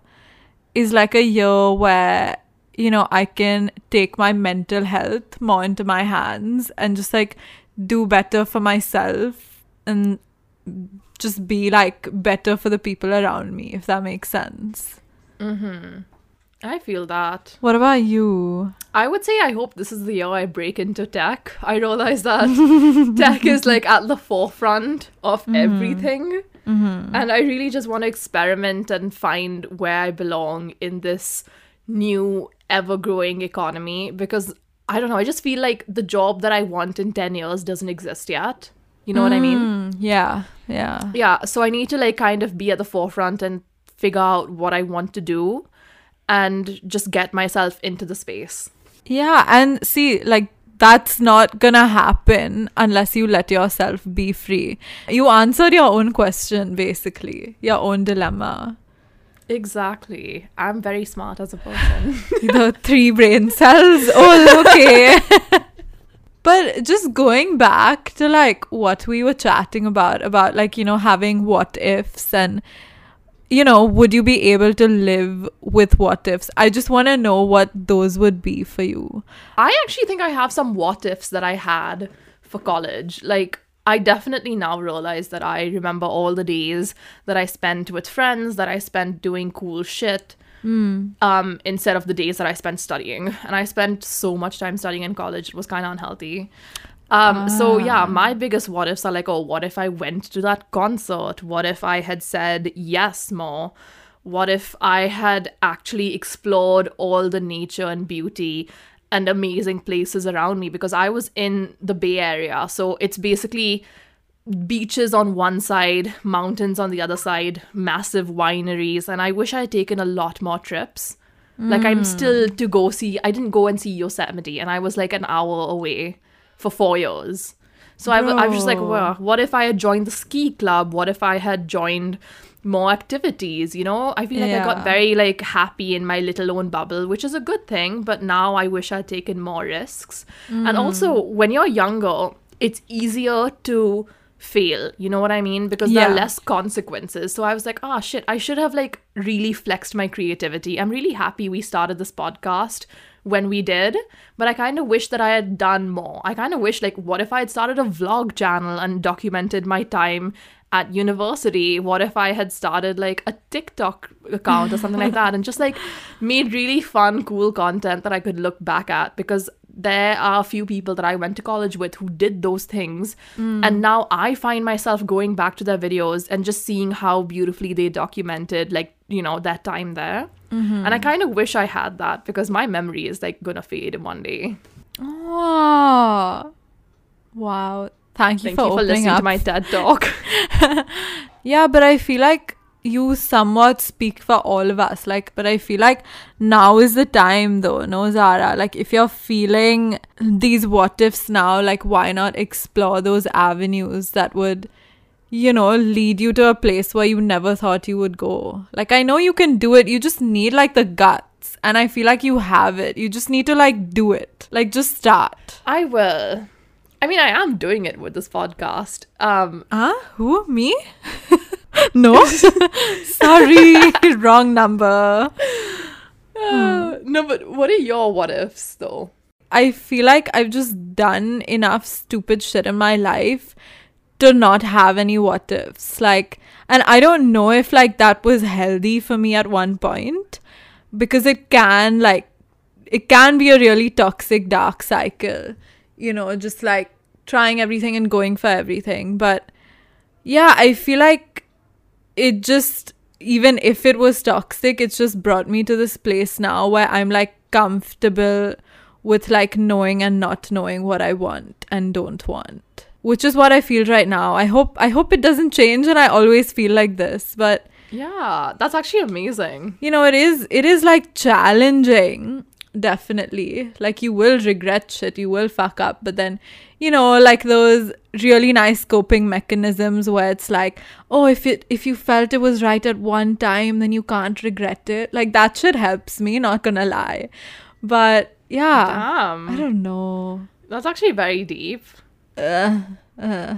is 0.74 0.94
like 0.94 1.14
a 1.14 1.22
year 1.22 1.72
where 1.74 2.38
you 2.78 2.90
know 2.90 3.08
I 3.12 3.26
can 3.26 3.72
take 3.90 4.18
my 4.18 4.34
mental 4.34 4.84
health 4.84 5.40
more 5.40 5.64
into 5.64 5.84
my 5.84 6.04
hands 6.04 6.72
and 6.78 6.96
just 6.96 7.14
like 7.14 7.38
do 7.86 8.06
better 8.06 8.46
for 8.46 8.60
myself 8.60 9.64
and 9.86 10.20
just 11.20 11.48
be 11.48 11.70
like 11.70 12.10
better 12.12 12.58
for 12.58 12.70
the 12.70 12.80
people 12.80 13.14
around 13.14 13.56
me 13.56 13.74
if 13.74 13.86
that 13.86 14.04
makes 14.04 14.30
sense. 14.30 15.00
Mm-hmm. 15.40 16.02
I 16.64 16.80
feel 16.80 17.06
that. 17.06 17.58
What 17.62 17.76
about 17.76 18.04
you? 18.04 18.74
I 18.94 19.08
would 19.08 19.24
say 19.24 19.40
I 19.40 19.52
hope 19.52 19.76
this 19.76 19.92
is 19.92 20.06
the 20.06 20.14
year 20.14 20.28
I 20.28 20.46
break 20.46 20.80
into 20.80 21.06
tech. 21.06 21.56
I 21.62 21.76
realize 21.76 22.24
that 22.24 23.14
tech 23.18 23.46
is 23.46 23.66
like 23.66 23.86
at 23.86 24.08
the 24.08 24.18
forefront 24.18 25.10
of 25.24 25.42
mm-hmm. 25.44 25.56
everything. 25.56 26.42
Mm-hmm. 26.66 27.16
And 27.16 27.32
I 27.32 27.40
really 27.40 27.70
just 27.70 27.88
want 27.88 28.02
to 28.02 28.08
experiment 28.08 28.90
and 28.90 29.14
find 29.14 29.66
where 29.80 30.02
I 30.02 30.12
belong 30.12 30.74
in 30.82 31.02
this 31.02 31.44
new, 31.88 32.50
ever 32.70 32.98
growing 32.98 33.44
economy 33.44 34.10
because 34.10 34.54
I 34.90 35.00
don't 35.00 35.10
know, 35.10 35.18
I 35.18 35.24
just 35.24 35.44
feel 35.44 35.62
like 35.62 35.84
the 35.88 36.04
job 36.04 36.42
that 36.42 36.52
I 36.52 36.64
want 36.64 37.00
in 37.00 37.14
10 37.14 37.36
years 37.36 37.64
doesn't 37.64 37.90
exist 37.90 38.30
yet. 38.30 38.72
You 39.06 39.14
know 39.14 39.22
what 39.22 39.34
I 39.34 39.40
mean? 39.40 39.60
Mm, 39.60 39.96
yeah, 40.00 40.44
yeah. 40.68 41.12
Yeah, 41.14 41.46
so 41.46 41.62
I 41.62 41.70
need 41.70 41.90
to 41.90 41.98
like 41.98 42.18
kind 42.18 42.42
of 42.44 42.58
be 42.58 42.72
at 42.72 42.78
the 42.78 42.86
forefront 42.86 43.42
and 43.42 43.62
figure 43.96 44.22
out 44.22 44.50
what 44.50 44.74
I 44.74 44.82
want 44.82 45.14
to 45.14 45.22
do 45.22 45.68
and 46.28 46.80
just 46.88 47.12
get 47.12 47.34
myself 47.34 47.80
into 47.84 48.06
the 48.06 48.16
space. 48.16 48.72
Yeah, 49.06 49.46
and 49.48 49.86
see, 49.86 50.24
like 50.24 50.50
that's 50.78 51.20
not 51.20 51.60
gonna 51.60 51.88
happen 51.88 52.70
unless 52.76 53.16
you 53.16 53.28
let 53.28 53.52
yourself 53.52 54.02
be 54.14 54.32
free. 54.32 54.80
You 55.08 55.30
answered 55.30 55.74
your 55.74 55.92
own 55.92 56.12
question, 56.12 56.76
basically, 56.76 57.58
your 57.62 57.78
own 57.78 58.04
dilemma. 58.04 58.78
Exactly. 59.48 60.48
I'm 60.58 60.82
very 60.82 61.06
smart 61.06 61.40
as 61.40 61.54
a 61.54 61.58
person. 61.58 62.14
the 62.42 62.76
three 62.82 63.12
brain 63.12 63.52
cells. 63.52 64.10
Oh, 64.16 64.64
okay. 64.66 65.20
but 66.46 66.84
just 66.84 67.12
going 67.12 67.58
back 67.58 68.12
to 68.14 68.30
like 68.30 68.66
what 68.66 69.08
we 69.08 69.24
were 69.24 69.34
chatting 69.34 69.88
about, 69.88 70.22
about 70.22 70.56
like, 70.56 70.78
you 70.78 70.86
know, 70.86 70.98
having 70.98 71.44
what 71.44 71.76
ifs 71.82 72.36
and, 72.36 72.62
you 73.50 73.64
know, 73.64 73.84
would 73.84 74.14
you 74.14 74.22
be 74.22 74.54
able 74.54 74.72
to 74.76 74.88
live 74.88 75.50
with 75.62 75.98
what 75.98 76.28
ifs? 76.28 76.52
I 76.56 76.70
just 76.70 76.92
want 76.92 77.08
to 77.08 77.18
know 77.18 77.42
what 77.42 77.72
those 77.74 78.20
would 78.20 78.44
be 78.44 78.64
for 78.64 78.84
you. 78.84 79.24
I 79.58 79.76
actually 79.84 80.06
think 80.06 80.22
I 80.22 80.30
have 80.30 80.52
some 80.52 80.76
what 80.76 81.04
ifs 81.04 81.30
that 81.30 81.44
I 81.44 81.56
had 81.56 82.12
for 82.42 82.60
college. 82.60 83.24
Like, 83.24 83.58
I 83.88 83.98
definitely 83.98 84.56
now 84.56 84.80
realize 84.80 85.30
that 85.30 85.44
I 85.44 85.66
remember 85.66 86.06
all 86.06 86.36
the 86.36 86.44
days 86.44 86.94
that 87.26 87.38
I 87.38 87.48
spent 87.48 87.90
with 87.90 88.08
friends, 88.08 88.56
that 88.58 88.68
I 88.68 88.78
spent 88.78 89.20
doing 89.20 89.50
cool 89.50 89.82
shit. 89.82 90.36
Um, 90.66 91.60
instead 91.64 91.96
of 91.96 92.08
the 92.08 92.14
days 92.14 92.38
that 92.38 92.48
I 92.48 92.54
spent 92.54 92.80
studying, 92.80 93.36
and 93.44 93.56
I 93.56 93.66
spent 93.66 94.04
so 94.04 94.36
much 94.36 94.58
time 94.60 94.78
studying 94.78 95.04
in 95.04 95.14
college, 95.14 95.50
it 95.50 95.56
was 95.56 95.68
kind 95.68 95.86
of 95.86 95.92
unhealthy. 95.92 96.50
Um, 97.12 97.50
so 97.50 97.78
yeah, 97.78 98.06
my 98.06 98.34
biggest 98.34 98.68
what 98.68 98.88
ifs 98.88 99.06
are 99.06 99.12
like, 99.12 99.30
oh, 99.30 99.42
what 99.42 99.64
if 99.64 99.78
I 99.78 99.90
went 99.90 100.24
to 100.32 100.42
that 100.42 100.72
concert? 100.72 101.44
What 101.44 101.66
if 101.66 101.84
I 101.84 102.02
had 102.02 102.24
said 102.24 102.72
yes 102.76 103.32
more? 103.32 103.74
What 104.24 104.50
if 104.50 104.76
I 104.82 105.02
had 105.02 105.54
actually 105.62 106.16
explored 106.16 106.90
all 106.98 107.30
the 107.30 107.40
nature 107.40 107.86
and 107.86 108.08
beauty 108.08 108.68
and 109.12 109.30
amazing 109.30 109.82
places 109.82 110.26
around 110.26 110.60
me? 110.60 110.70
Because 110.70 110.94
I 110.94 111.10
was 111.10 111.30
in 111.36 111.76
the 111.80 111.94
Bay 111.94 112.20
Area, 112.20 112.68
so 112.68 112.98
it's 113.00 113.20
basically 113.20 113.86
beaches 114.68 115.14
on 115.14 115.36
one 115.36 115.60
side, 115.60 116.14
mountains 116.24 116.80
on 116.80 116.92
the 116.92 117.02
other 117.02 117.18
side, 117.18 117.62
massive 117.74 118.28
wineries, 118.28 119.08
and 119.08 119.22
I 119.22 119.32
wish 119.32 119.54
I 119.54 119.62
had 119.62 119.72
taken 119.72 120.00
a 120.00 120.06
lot 120.06 120.42
more 120.42 120.60
trips. 120.60 121.18
Like 121.58 121.86
I'm 121.86 122.00
hmm. 122.00 122.04
still 122.04 122.50
to 122.50 122.68
go 122.68 122.90
see. 122.90 123.18
I 123.24 123.32
didn't 123.32 123.52
go 123.52 123.68
and 123.68 123.80
see 123.80 123.92
Yosemite, 123.92 124.60
and 124.60 124.70
I 124.70 124.80
was 124.80 124.98
like 124.98 125.14
an 125.14 125.26
hour 125.28 125.70
away 125.70 126.18
for 126.58 126.70
four 126.70 126.98
years. 126.98 127.56
So 127.98 128.12
I, 128.12 128.20
wa- 128.20 128.34
was 128.48 128.58
just 128.58 128.68
like, 128.68 128.80
well, 128.80 129.16
what 129.16 129.40
if 129.40 129.54
I 129.54 129.64
had 129.64 129.78
joined 129.78 130.06
the 130.06 130.12
ski 130.12 130.52
club? 130.52 130.94
What 130.94 131.08
if 131.08 131.24
I 131.24 131.38
had 131.38 131.70
joined 131.70 132.18
more 132.64 132.92
activities? 132.92 133.74
You 133.74 133.86
know, 133.86 134.14
I 134.18 134.26
feel 134.26 134.42
like 134.42 134.52
I 134.52 134.66
got 134.66 134.84
very 134.84 135.16
like 135.16 135.40
happy 135.40 135.96
in 135.96 136.06
my 136.06 136.20
little 136.20 136.52
own 136.52 136.68
bubble, 136.68 137.08
which 137.08 137.24
is 137.24 137.34
a 137.34 137.40
good 137.40 137.68
thing. 137.68 138.02
But 138.02 138.22
now 138.22 138.56
I 138.56 138.68
wish 138.68 138.92
I'd 138.92 139.08
taken 139.08 139.40
more 139.40 139.64
risks. 139.64 140.26
And 140.50 140.78
also, 140.78 141.24
hmm. 141.24 141.36
when 141.36 141.52
you're 141.52 141.68
younger, 141.68 142.32
it's 142.60 142.82
easier 142.90 143.50
to 143.64 144.08
fail. 144.38 144.92
You 144.98 145.10
know 145.10 145.20
what 145.20 145.32
I 145.32 145.42
mean? 145.42 145.68
Because 145.68 145.94
there 145.94 146.10
are 146.10 146.14
less 146.14 146.40
consequences. 146.40 147.34
So 147.34 147.44
I 147.44 147.54
was 147.54 147.66
like, 147.66 147.80
ah, 147.84 148.00
shit, 148.00 148.24
I 148.28 148.38
should 148.38 148.58
have 148.58 148.74
like 148.74 149.00
really 149.16 149.54
flexed 149.54 149.96
my 149.96 150.08
creativity. 150.08 150.80
I'm 150.80 150.90
really 150.90 151.14
happy 151.14 151.50
we 151.50 151.62
started 151.62 151.98
this 151.98 152.12
podcast 152.12 152.86
when 153.24 153.50
we 153.50 153.62
did, 153.64 153.98
but 154.38 154.48
I 154.48 154.54
kind 154.54 154.78
of 154.78 154.86
wish 154.86 155.08
that 155.08 155.20
I 155.20 155.30
had 155.30 155.58
done 155.58 155.90
more. 155.90 156.22
I 156.24 156.36
kind 156.36 156.54
of 156.54 156.60
wish, 156.60 156.84
like, 156.84 156.96
what 156.96 157.22
if 157.22 157.34
I 157.34 157.40
had 157.40 157.50
started 157.50 157.80
a 157.80 157.84
vlog 157.84 158.36
channel 158.36 158.78
and 158.78 159.02
documented 159.02 159.66
my 159.66 159.82
time 159.82 160.34
at 160.72 160.94
university? 160.94 161.80
What 161.80 162.04
if 162.04 162.16
I 162.16 162.34
had 162.34 162.54
started 162.54 163.00
like 163.00 163.24
a 163.26 163.34
TikTok 163.50 164.12
account 164.32 164.74
or 164.74 164.78
something 164.78 165.00
like 165.00 165.14
that 165.22 165.34
and 165.34 165.44
just 165.44 165.60
like 165.60 165.76
made 166.22 166.54
really 166.54 166.82
fun, 166.82 167.24
cool 167.24 167.52
content 167.52 168.04
that 168.04 168.14
I 168.14 168.20
could 168.20 168.40
look 168.40 168.58
back 168.64 168.92
at? 168.92 169.16
Because 169.16 169.50
there 169.76 170.18
are 170.18 170.40
a 170.40 170.44
few 170.44 170.66
people 170.66 170.96
that 170.96 171.06
I 171.06 171.16
went 171.16 171.36
to 171.38 171.42
college 171.42 171.78
with 171.78 171.96
who 171.96 172.10
did 172.10 172.42
those 172.42 172.66
things. 172.66 173.16
Mm. 173.38 173.66
And 173.66 173.82
now 173.82 174.08
I 174.10 174.34
find 174.36 174.64
myself 174.64 175.06
going 175.06 175.36
back 175.36 175.56
to 175.58 175.64
their 175.64 175.78
videos 175.78 176.28
and 176.30 176.46
just 176.46 176.64
seeing 176.64 176.92
how 176.92 177.24
beautifully 177.24 177.74
they 177.74 177.90
documented, 177.90 178.72
like, 178.72 178.96
you 179.08 179.22
know, 179.22 179.40
that 179.40 179.64
time 179.64 179.96
there. 179.96 180.30
Mm-hmm. 180.52 180.86
And 180.86 180.94
I 180.94 181.00
kind 181.00 181.22
of 181.22 181.32
wish 181.32 181.56
I 181.56 181.66
had 181.66 181.98
that 181.98 182.26
because 182.26 182.50
my 182.50 182.68
memory 182.68 183.08
is 183.08 183.22
like 183.22 183.42
gonna 183.44 183.62
fade 183.62 183.96
in 183.96 184.04
one 184.04 184.24
day. 184.24 184.56
Oh, 185.00 186.54
Wow. 187.34 187.90
Thank 188.16 188.46
you 188.46 188.52
Thank 188.52 188.60
for 188.60 188.68
you 188.68 188.78
for 188.78 188.84
listening 188.84 189.10
up. 189.10 189.18
to 189.18 189.24
my 189.24 189.38
TED 189.38 189.66
talk. 189.68 190.08
Yeah, 191.44 191.68
but 191.68 191.84
I 191.84 192.00
feel 192.00 192.22
like 192.22 192.55
you 192.86 193.16
somewhat 193.16 193.82
speak 193.82 194.20
for 194.22 194.36
all 194.38 194.70
of 194.70 194.80
us. 194.80 195.08
Like, 195.08 195.34
but 195.36 195.46
I 195.46 195.58
feel 195.58 195.80
like 195.80 196.04
now 196.40 196.78
is 196.78 196.94
the 196.96 197.06
time 197.06 197.62
though, 197.62 197.86
no, 197.86 198.10
Zara? 198.12 198.56
Like, 198.56 198.76
if 198.76 198.94
you're 198.94 199.08
feeling 199.08 200.00
these 200.22 200.68
what 200.68 201.02
ifs 201.02 201.30
now, 201.30 201.62
like, 201.62 201.84
why 201.84 202.12
not 202.12 202.38
explore 202.38 203.02
those 203.02 203.26
avenues 203.28 204.12
that 204.12 204.36
would, 204.36 204.70
you 205.30 205.52
know, 205.52 205.76
lead 205.76 206.22
you 206.22 206.32
to 206.34 206.48
a 206.50 206.56
place 206.56 206.94
where 206.94 207.06
you 207.06 207.20
never 207.20 207.56
thought 207.56 207.88
you 207.88 207.98
would 207.98 208.18
go? 208.18 208.66
Like, 208.74 208.92
I 208.92 209.04
know 209.04 209.18
you 209.18 209.34
can 209.34 209.58
do 209.58 209.76
it, 209.76 209.88
you 209.88 210.00
just 210.00 210.22
need 210.22 210.54
like 210.54 210.74
the 210.76 210.86
guts. 210.86 211.58
And 211.64 211.78
I 211.78 211.88
feel 211.88 212.06
like 212.06 212.24
you 212.24 212.40
have 212.40 212.80
it. 212.80 212.98
You 212.98 213.08
just 213.08 213.30
need 213.30 213.46
to 213.48 213.56
like 213.56 213.90
do 213.92 214.12
it. 214.12 214.48
Like, 214.52 214.72
just 214.72 214.98
start. 214.98 215.62
I 215.66 215.86
will. 215.86 216.48
I 217.02 217.08
mean, 217.08 217.20
I 217.20 217.30
am 217.30 217.58
doing 217.58 217.86
it 217.86 218.00
with 218.00 218.14
this 218.16 218.28
podcast. 218.28 219.06
Um, 219.20 219.66
Huh? 219.72 219.94
Who? 220.16 220.48
Me? 220.48 220.76
no. 221.94 222.26
Sorry. 223.06 223.92
Wrong 224.18 224.54
number. 224.54 225.30
uh, 226.40 226.98
no, 227.04 227.24
but 227.24 227.50
what 227.50 227.70
are 227.70 227.74
your 227.74 228.14
what 228.14 228.30
ifs 228.30 228.76
though? 228.76 229.12
I 229.52 229.72
feel 229.72 230.06
like 230.06 230.30
I've 230.34 230.50
just 230.50 230.96
done 230.96 231.44
enough 231.48 231.86
stupid 231.86 232.42
shit 232.44 232.66
in 232.66 232.78
my 232.78 232.96
life 232.96 233.56
to 234.20 234.34
not 234.34 234.64
have 234.64 234.98
any 234.98 235.18
what 235.18 235.52
ifs. 235.52 236.02
Like, 236.02 236.40
and 236.68 236.84
I 236.84 237.00
don't 237.00 237.32
know 237.32 237.52
if 237.52 237.72
like 237.72 237.98
that 237.98 238.24
was 238.24 238.42
healthy 238.42 239.00
for 239.00 239.18
me 239.18 239.36
at 239.36 239.48
one 239.48 239.78
point 239.78 240.40
because 240.96 241.26
it 241.26 241.50
can 241.50 242.00
like, 242.00 242.28
it 242.86 243.10
can 243.10 243.38
be 243.38 243.50
a 243.50 243.60
really 243.60 243.90
toxic 243.90 244.50
dark 244.50 244.84
cycle, 244.84 245.56
you 245.98 246.14
know, 246.14 246.36
just 246.36 246.64
like 246.64 246.92
trying 247.26 247.62
everything 247.62 247.96
and 247.96 248.10
going 248.10 248.36
for 248.36 248.48
everything. 248.48 249.18
But 249.18 249.52
yeah, 250.24 250.54
I 250.58 250.74
feel 250.74 251.00
like 251.00 251.45
it 252.16 252.42
just, 252.42 252.94
even 253.20 253.60
if 253.62 253.86
it 253.86 253.98
was 254.00 254.22
toxic, 254.24 254.80
it's 254.82 254.98
just 254.98 255.22
brought 255.22 255.50
me 255.50 255.64
to 255.64 255.76
this 255.76 255.98
place 255.98 256.40
now 256.40 256.68
where 256.68 256.88
I'm 256.90 257.10
like 257.10 257.36
comfortable 257.52 258.56
with 259.04 259.30
like 259.30 259.58
knowing 259.58 260.02
and 260.04 260.20
not 260.20 260.52
knowing 260.52 260.84
what 260.84 261.02
I 261.02 261.14
want 261.14 261.66
and 261.72 261.94
don't 261.94 262.28
want. 262.28 262.88
Which 263.02 263.24
is 263.24 263.36
what 263.36 263.52
I 263.52 263.62
feel 263.62 263.86
right 263.86 264.08
now. 264.08 264.34
I 264.36 264.46
hope 264.46 264.76
I 264.80 264.90
hope 264.90 265.14
it 265.14 265.22
doesn't 265.22 265.52
change 265.54 265.86
and 265.88 266.00
I 266.00 266.08
always 266.08 266.52
feel 266.52 266.72
like 266.72 266.98
this, 266.98 267.36
but 267.36 267.68
Yeah, 267.92 268.54
that's 268.60 268.74
actually 268.74 269.02
amazing. 269.02 269.78
you 269.80 269.92
know 269.92 270.04
it 270.06 270.16
is 270.16 270.48
it 270.50 270.66
is 270.66 270.84
like 270.84 271.14
challenging 271.14 272.46
definitely. 272.80 273.74
Like 273.80 274.02
you 274.02 274.14
will 274.14 274.40
regret 274.40 274.92
shit 274.92 275.18
you 275.18 275.30
will 275.30 275.48
fuck 275.48 275.80
up 275.80 276.00
but 276.04 276.16
then 276.16 276.40
you 276.80 276.92
know 276.92 277.20
like 277.20 277.44
those 277.44 277.92
really 278.22 278.54
nice 278.54 278.86
coping 278.86 279.28
mechanisms 279.30 280.10
where 280.10 280.32
it's 280.32 280.50
like 280.50 280.80
oh 281.12 281.26
if 281.26 281.46
it 281.46 281.66
if 281.70 281.86
you 281.86 281.96
felt 281.96 282.34
it 282.34 282.40
was 282.40 282.64
right 282.64 282.86
at 282.86 282.98
one 282.98 283.36
time 283.38 283.80
then 283.80 283.92
you 283.92 284.04
can't 284.04 284.44
regret 284.44 284.90
it. 284.90 285.14
Like 285.14 285.34
that 285.34 285.58
shit 285.58 285.76
helps 285.76 286.20
me 286.22 286.40
not 286.40 286.64
gonna 286.64 286.86
lie. 286.86 287.30
But 287.84 288.36
yeah. 288.50 288.86
Damn. 288.86 289.50
i 289.50 289.56
don't 289.56 289.82
know. 289.82 290.48
That's 290.70 290.86
actually 290.86 291.12
very 291.12 291.44
deep. 291.44 291.86
uh, 292.38 292.82
uh, 293.22 293.58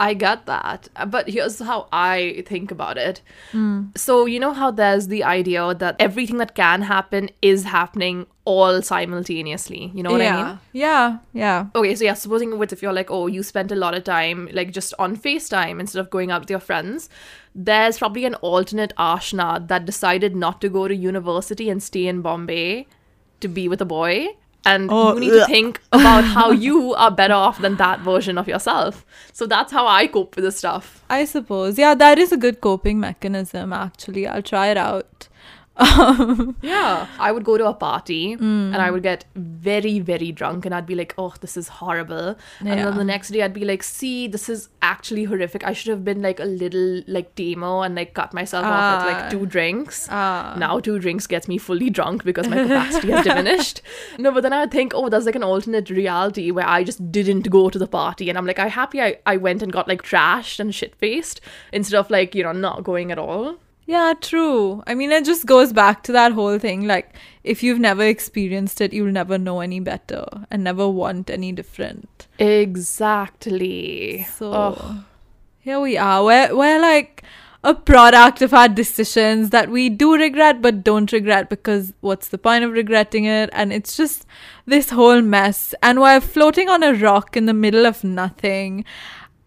I 0.00 0.14
get 0.14 0.46
that. 0.46 0.88
But 1.08 1.28
here's 1.28 1.58
how 1.60 1.86
I 1.92 2.42
think 2.46 2.70
about 2.70 2.96
it. 2.98 3.20
Hmm. 3.52 3.88
So, 3.94 4.24
you 4.26 4.40
know 4.40 4.52
how 4.54 4.70
there's 4.70 5.08
the 5.08 5.22
idea 5.24 5.74
that 5.74 5.96
everything 6.00 6.38
that 6.38 6.54
can 6.54 6.82
happen 6.82 7.28
is 7.42 7.64
happening 7.64 8.26
all 8.44 8.80
simultaneously. 8.82 9.92
You 9.94 10.02
know 10.02 10.12
what 10.12 10.22
yeah 10.22 10.38
I 10.38 10.48
mean? 10.48 10.58
yeah 10.72 11.18
yeah 11.32 11.66
Okay, 11.74 11.94
so 11.94 12.04
yeah, 12.04 12.14
supposing 12.14 12.58
with 12.58 12.72
if 12.72 12.82
you're 12.82 12.92
like, 12.92 13.10
oh, 13.10 13.26
you 13.26 13.42
spent 13.42 13.70
a 13.70 13.76
lot 13.76 13.94
of 13.94 14.04
time 14.04 14.48
like 14.52 14.72
just 14.72 14.94
on 14.98 15.16
FaceTime 15.16 15.78
instead 15.78 16.00
of 16.00 16.10
going 16.10 16.30
out 16.30 16.40
with 16.40 16.50
your 16.50 16.60
friends, 16.60 17.08
there's 17.54 17.98
probably 17.98 18.24
an 18.24 18.34
alternate 18.36 18.92
Ashna 18.98 19.68
that 19.68 19.84
decided 19.84 20.34
not 20.34 20.60
to 20.62 20.68
go 20.68 20.88
to 20.88 20.94
university 20.96 21.68
and 21.68 21.82
stay 21.82 22.06
in 22.06 22.22
Bombay 22.22 22.86
to 23.40 23.48
be 23.48 23.68
with 23.68 23.80
a 23.80 23.84
boy. 23.84 24.28
And 24.64 24.90
Oh, 24.92 25.14
you 25.14 25.20
need 25.20 25.30
to 25.30 25.46
think 25.46 25.80
about 25.90 26.22
how 26.24 26.50
you 26.66 26.94
are 26.94 27.10
better 27.10 27.32
off 27.34 27.60
than 27.60 27.76
that 27.76 28.00
version 28.00 28.36
of 28.36 28.46
yourself. 28.46 29.06
So 29.32 29.46
that's 29.46 29.72
how 29.72 29.86
I 29.86 30.06
cope 30.06 30.36
with 30.36 30.44
this 30.44 30.58
stuff. 30.58 31.02
I 31.08 31.24
suppose. 31.24 31.78
Yeah, 31.78 31.94
that 31.94 32.18
is 32.18 32.30
a 32.30 32.36
good 32.36 32.60
coping 32.60 33.00
mechanism, 33.00 33.72
actually. 33.72 34.26
I'll 34.26 34.42
try 34.42 34.68
it 34.68 34.76
out. 34.76 35.28
Yeah. 35.78 37.06
I 37.18 37.32
would 37.32 37.44
go 37.44 37.56
to 37.56 37.66
a 37.66 37.74
party 37.74 38.32
and 38.32 38.76
I 38.76 38.90
would 38.90 39.02
get 39.02 39.24
very, 39.34 39.98
very 39.98 40.32
drunk 40.32 40.66
and 40.66 40.74
I'd 40.74 40.86
be 40.86 40.94
like, 40.94 41.14
oh, 41.18 41.34
this 41.40 41.56
is 41.56 41.68
horrible. 41.68 42.36
And 42.60 42.68
then 42.68 42.96
the 42.96 43.04
next 43.04 43.30
day 43.30 43.42
I'd 43.42 43.54
be 43.54 43.64
like, 43.64 43.82
see, 43.82 44.28
this 44.28 44.48
is 44.48 44.68
actually 44.82 45.24
horrific. 45.24 45.66
I 45.66 45.72
should 45.72 45.90
have 45.90 46.04
been 46.04 46.22
like 46.22 46.40
a 46.40 46.44
little 46.44 47.02
like 47.06 47.34
tamer 47.34 47.84
and 47.84 47.94
like 47.94 48.14
cut 48.14 48.34
myself 48.34 48.64
off 48.64 48.72
at 48.72 49.08
Ah. 49.08 49.12
like 49.22 49.30
two 49.30 49.46
drinks. 49.46 50.06
Ah. 50.10 50.54
Now 50.58 50.80
two 50.80 50.98
drinks 50.98 51.26
gets 51.26 51.48
me 51.48 51.58
fully 51.58 51.90
drunk 51.90 52.24
because 52.24 52.48
my 52.48 52.62
capacity 52.62 53.10
has 53.12 53.24
diminished. 53.24 53.82
No, 54.18 54.30
but 54.32 54.42
then 54.42 54.52
I 54.52 54.60
would 54.60 54.70
think, 54.70 54.92
oh, 54.94 55.08
there's 55.08 55.24
like 55.26 55.34
an 55.36 55.42
alternate 55.42 55.88
reality 55.88 56.50
where 56.50 56.66
I 56.66 56.84
just 56.84 57.10
didn't 57.10 57.48
go 57.50 57.70
to 57.70 57.78
the 57.78 57.86
party 57.86 58.28
and 58.28 58.36
I'm 58.36 58.46
like, 58.46 58.58
I'm 58.58 58.68
happy 58.70 59.00
I, 59.00 59.18
I 59.24 59.36
went 59.38 59.62
and 59.62 59.72
got 59.72 59.88
like 59.88 60.02
trashed 60.02 60.60
and 60.60 60.74
shit 60.74 60.94
faced 60.96 61.40
instead 61.72 61.96
of 61.98 62.10
like, 62.10 62.34
you 62.34 62.42
know, 62.42 62.52
not 62.52 62.84
going 62.84 63.10
at 63.12 63.18
all. 63.18 63.56
Yeah, 63.90 64.14
true. 64.20 64.84
I 64.86 64.94
mean, 64.94 65.10
it 65.10 65.24
just 65.24 65.46
goes 65.46 65.72
back 65.72 66.04
to 66.04 66.12
that 66.12 66.30
whole 66.30 66.60
thing. 66.60 66.86
Like, 66.86 67.12
if 67.42 67.60
you've 67.60 67.80
never 67.80 68.04
experienced 68.04 68.80
it, 68.80 68.92
you'll 68.92 69.10
never 69.10 69.36
know 69.36 69.58
any 69.58 69.80
better 69.80 70.24
and 70.48 70.62
never 70.62 70.88
want 70.88 71.28
any 71.28 71.50
different. 71.50 72.28
Exactly. 72.38 74.28
So, 74.36 74.52
Ugh. 74.52 74.98
here 75.58 75.80
we 75.80 75.98
are. 75.98 76.24
We're, 76.24 76.56
we're 76.56 76.80
like 76.80 77.24
a 77.64 77.74
product 77.74 78.42
of 78.42 78.54
our 78.54 78.68
decisions 78.68 79.50
that 79.50 79.68
we 79.68 79.88
do 79.88 80.14
regret 80.14 80.62
but 80.62 80.84
don't 80.84 81.10
regret 81.10 81.50
because 81.50 81.92
what's 82.00 82.28
the 82.28 82.38
point 82.38 82.62
of 82.62 82.70
regretting 82.70 83.24
it? 83.24 83.50
And 83.52 83.72
it's 83.72 83.96
just 83.96 84.24
this 84.66 84.90
whole 84.90 85.20
mess. 85.20 85.74
And 85.82 86.00
we're 86.00 86.20
floating 86.20 86.68
on 86.68 86.84
a 86.84 86.94
rock 86.94 87.36
in 87.36 87.46
the 87.46 87.54
middle 87.54 87.86
of 87.86 88.04
nothing. 88.04 88.84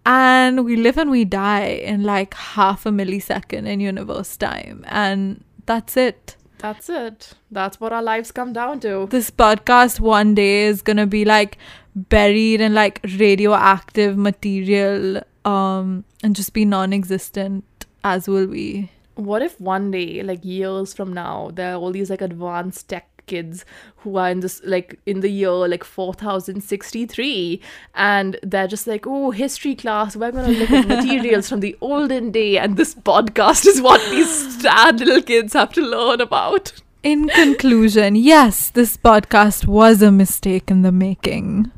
And 0.06 0.66
we 0.66 0.76
live 0.76 0.98
and 0.98 1.10
we 1.10 1.24
die 1.26 1.66
in 1.66 2.04
like 2.04 2.34
half 2.34 2.86
a 2.86 2.90
millisecond 2.90 3.68
in 3.68 3.80
universe 3.80 4.36
time. 4.38 4.84
And 4.88 5.44
that's 5.66 5.96
it. 5.96 6.36
That's 6.60 6.90
it. 6.90 7.34
That's 7.52 7.80
what 7.80 7.92
our 7.94 8.02
lives 8.04 8.32
come 8.32 8.54
down 8.54 8.80
to. 8.82 9.08
This 9.10 9.30
podcast 9.30 10.00
one 10.00 10.34
day 10.36 10.64
is 10.64 10.82
gonna 10.82 11.08
be 11.08 11.26
like 11.26 11.58
buried 11.96 12.60
in 12.62 12.74
like 12.74 13.00
radioactive 13.20 14.18
material 14.18 15.22
um 15.46 16.04
and 16.24 16.36
just 16.36 16.54
be 16.54 16.66
non-existent 16.66 17.86
as 18.04 18.28
will 18.28 18.48
we 18.48 18.90
What 19.16 19.44
if 19.44 19.60
one 19.62 19.92
day, 19.92 20.24
like 20.24 20.44
years 20.44 20.94
from 20.94 21.14
now, 21.14 21.52
there 21.54 21.74
are 21.74 21.78
all 21.78 21.92
these 21.92 22.10
like 22.10 22.22
advanced 22.22 22.90
tech 22.90 23.13
kids 23.26 23.66
who 23.98 24.18
are 24.18 24.30
in 24.30 24.42
this 24.42 24.62
like 24.64 25.00
in 25.06 25.22
the 25.22 25.30
year 25.30 25.52
like 25.52 25.84
4063 25.84 27.62
and 27.96 28.38
they're 28.44 28.68
just 28.68 28.86
like 28.88 29.08
oh 29.08 29.32
history 29.32 29.76
class 29.76 30.16
we're 30.16 30.32
gonna 30.32 30.50
look 30.50 30.72
at 30.72 30.88
materials 30.88 31.50
from 31.50 31.60
the 31.62 31.76
olden 31.82 32.32
day? 32.32 32.58
And 32.58 32.78
this 32.78 32.96
podcast 32.96 33.66
is 33.66 33.82
what 33.82 34.02
these 34.12 34.62
sad 34.62 35.00
little 35.00 35.22
kids 35.22 35.54
have 35.54 35.72
to 35.74 35.82
learn 35.82 36.22
about. 36.22 36.74
In 37.02 37.30
conclusion 37.30 38.16
yes 38.16 38.70
this 38.70 38.98
podcast 38.98 39.68
was 39.68 40.02
a 40.02 40.12
mistake 40.12 40.70
in 40.70 40.82
the 40.82 40.92
making. 40.92 41.72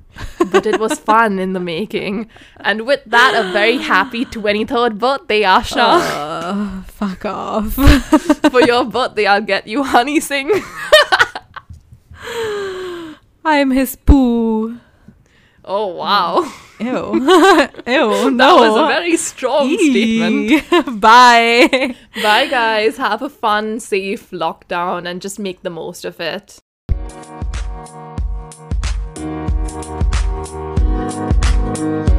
But 0.51 0.65
it 0.65 0.79
was 0.79 0.97
fun 0.97 1.39
in 1.39 1.51
the 1.51 1.59
making. 1.59 2.29
And 2.61 2.85
with 2.85 3.01
that 3.05 3.33
a 3.35 3.51
very 3.51 3.77
happy 3.77 4.23
23rd 4.23 4.97
birthday 4.97 5.41
Ashna. 5.41 5.99
Uh, 5.99 6.81
fuck 6.83 7.25
off. 7.25 7.73
For 8.51 8.61
your 8.61 8.85
birthday 8.85 9.25
i'll 9.25 9.41
get 9.41 9.67
you 9.67 9.83
Honey 9.83 10.19
Singh 10.19 10.49
I'm 13.45 13.71
his 13.71 13.95
poo. 13.95 14.79
Oh 15.63 15.87
wow. 15.87 16.41
Mm. 16.79 16.85
Ew. 16.85 17.13
Ew. 17.87 18.31
No. 18.31 18.61
That 18.61 18.69
was 18.69 18.77
a 18.77 18.87
very 18.87 19.17
strong 19.17 19.67
Eee. 19.69 20.59
statement. 20.59 20.99
Bye. 21.01 21.95
Bye 22.21 22.47
guys. 22.47 22.97
Have 22.97 23.21
a 23.21 23.29
fun, 23.29 23.79
safe 23.79 24.31
lockdown 24.31 25.07
and 25.07 25.21
just 25.21 25.39
make 25.39 25.63
the 25.63 25.69
most 25.69 26.05
of 26.05 26.19
it. 26.19 26.59
Thank 31.05 32.09
you. 32.09 32.14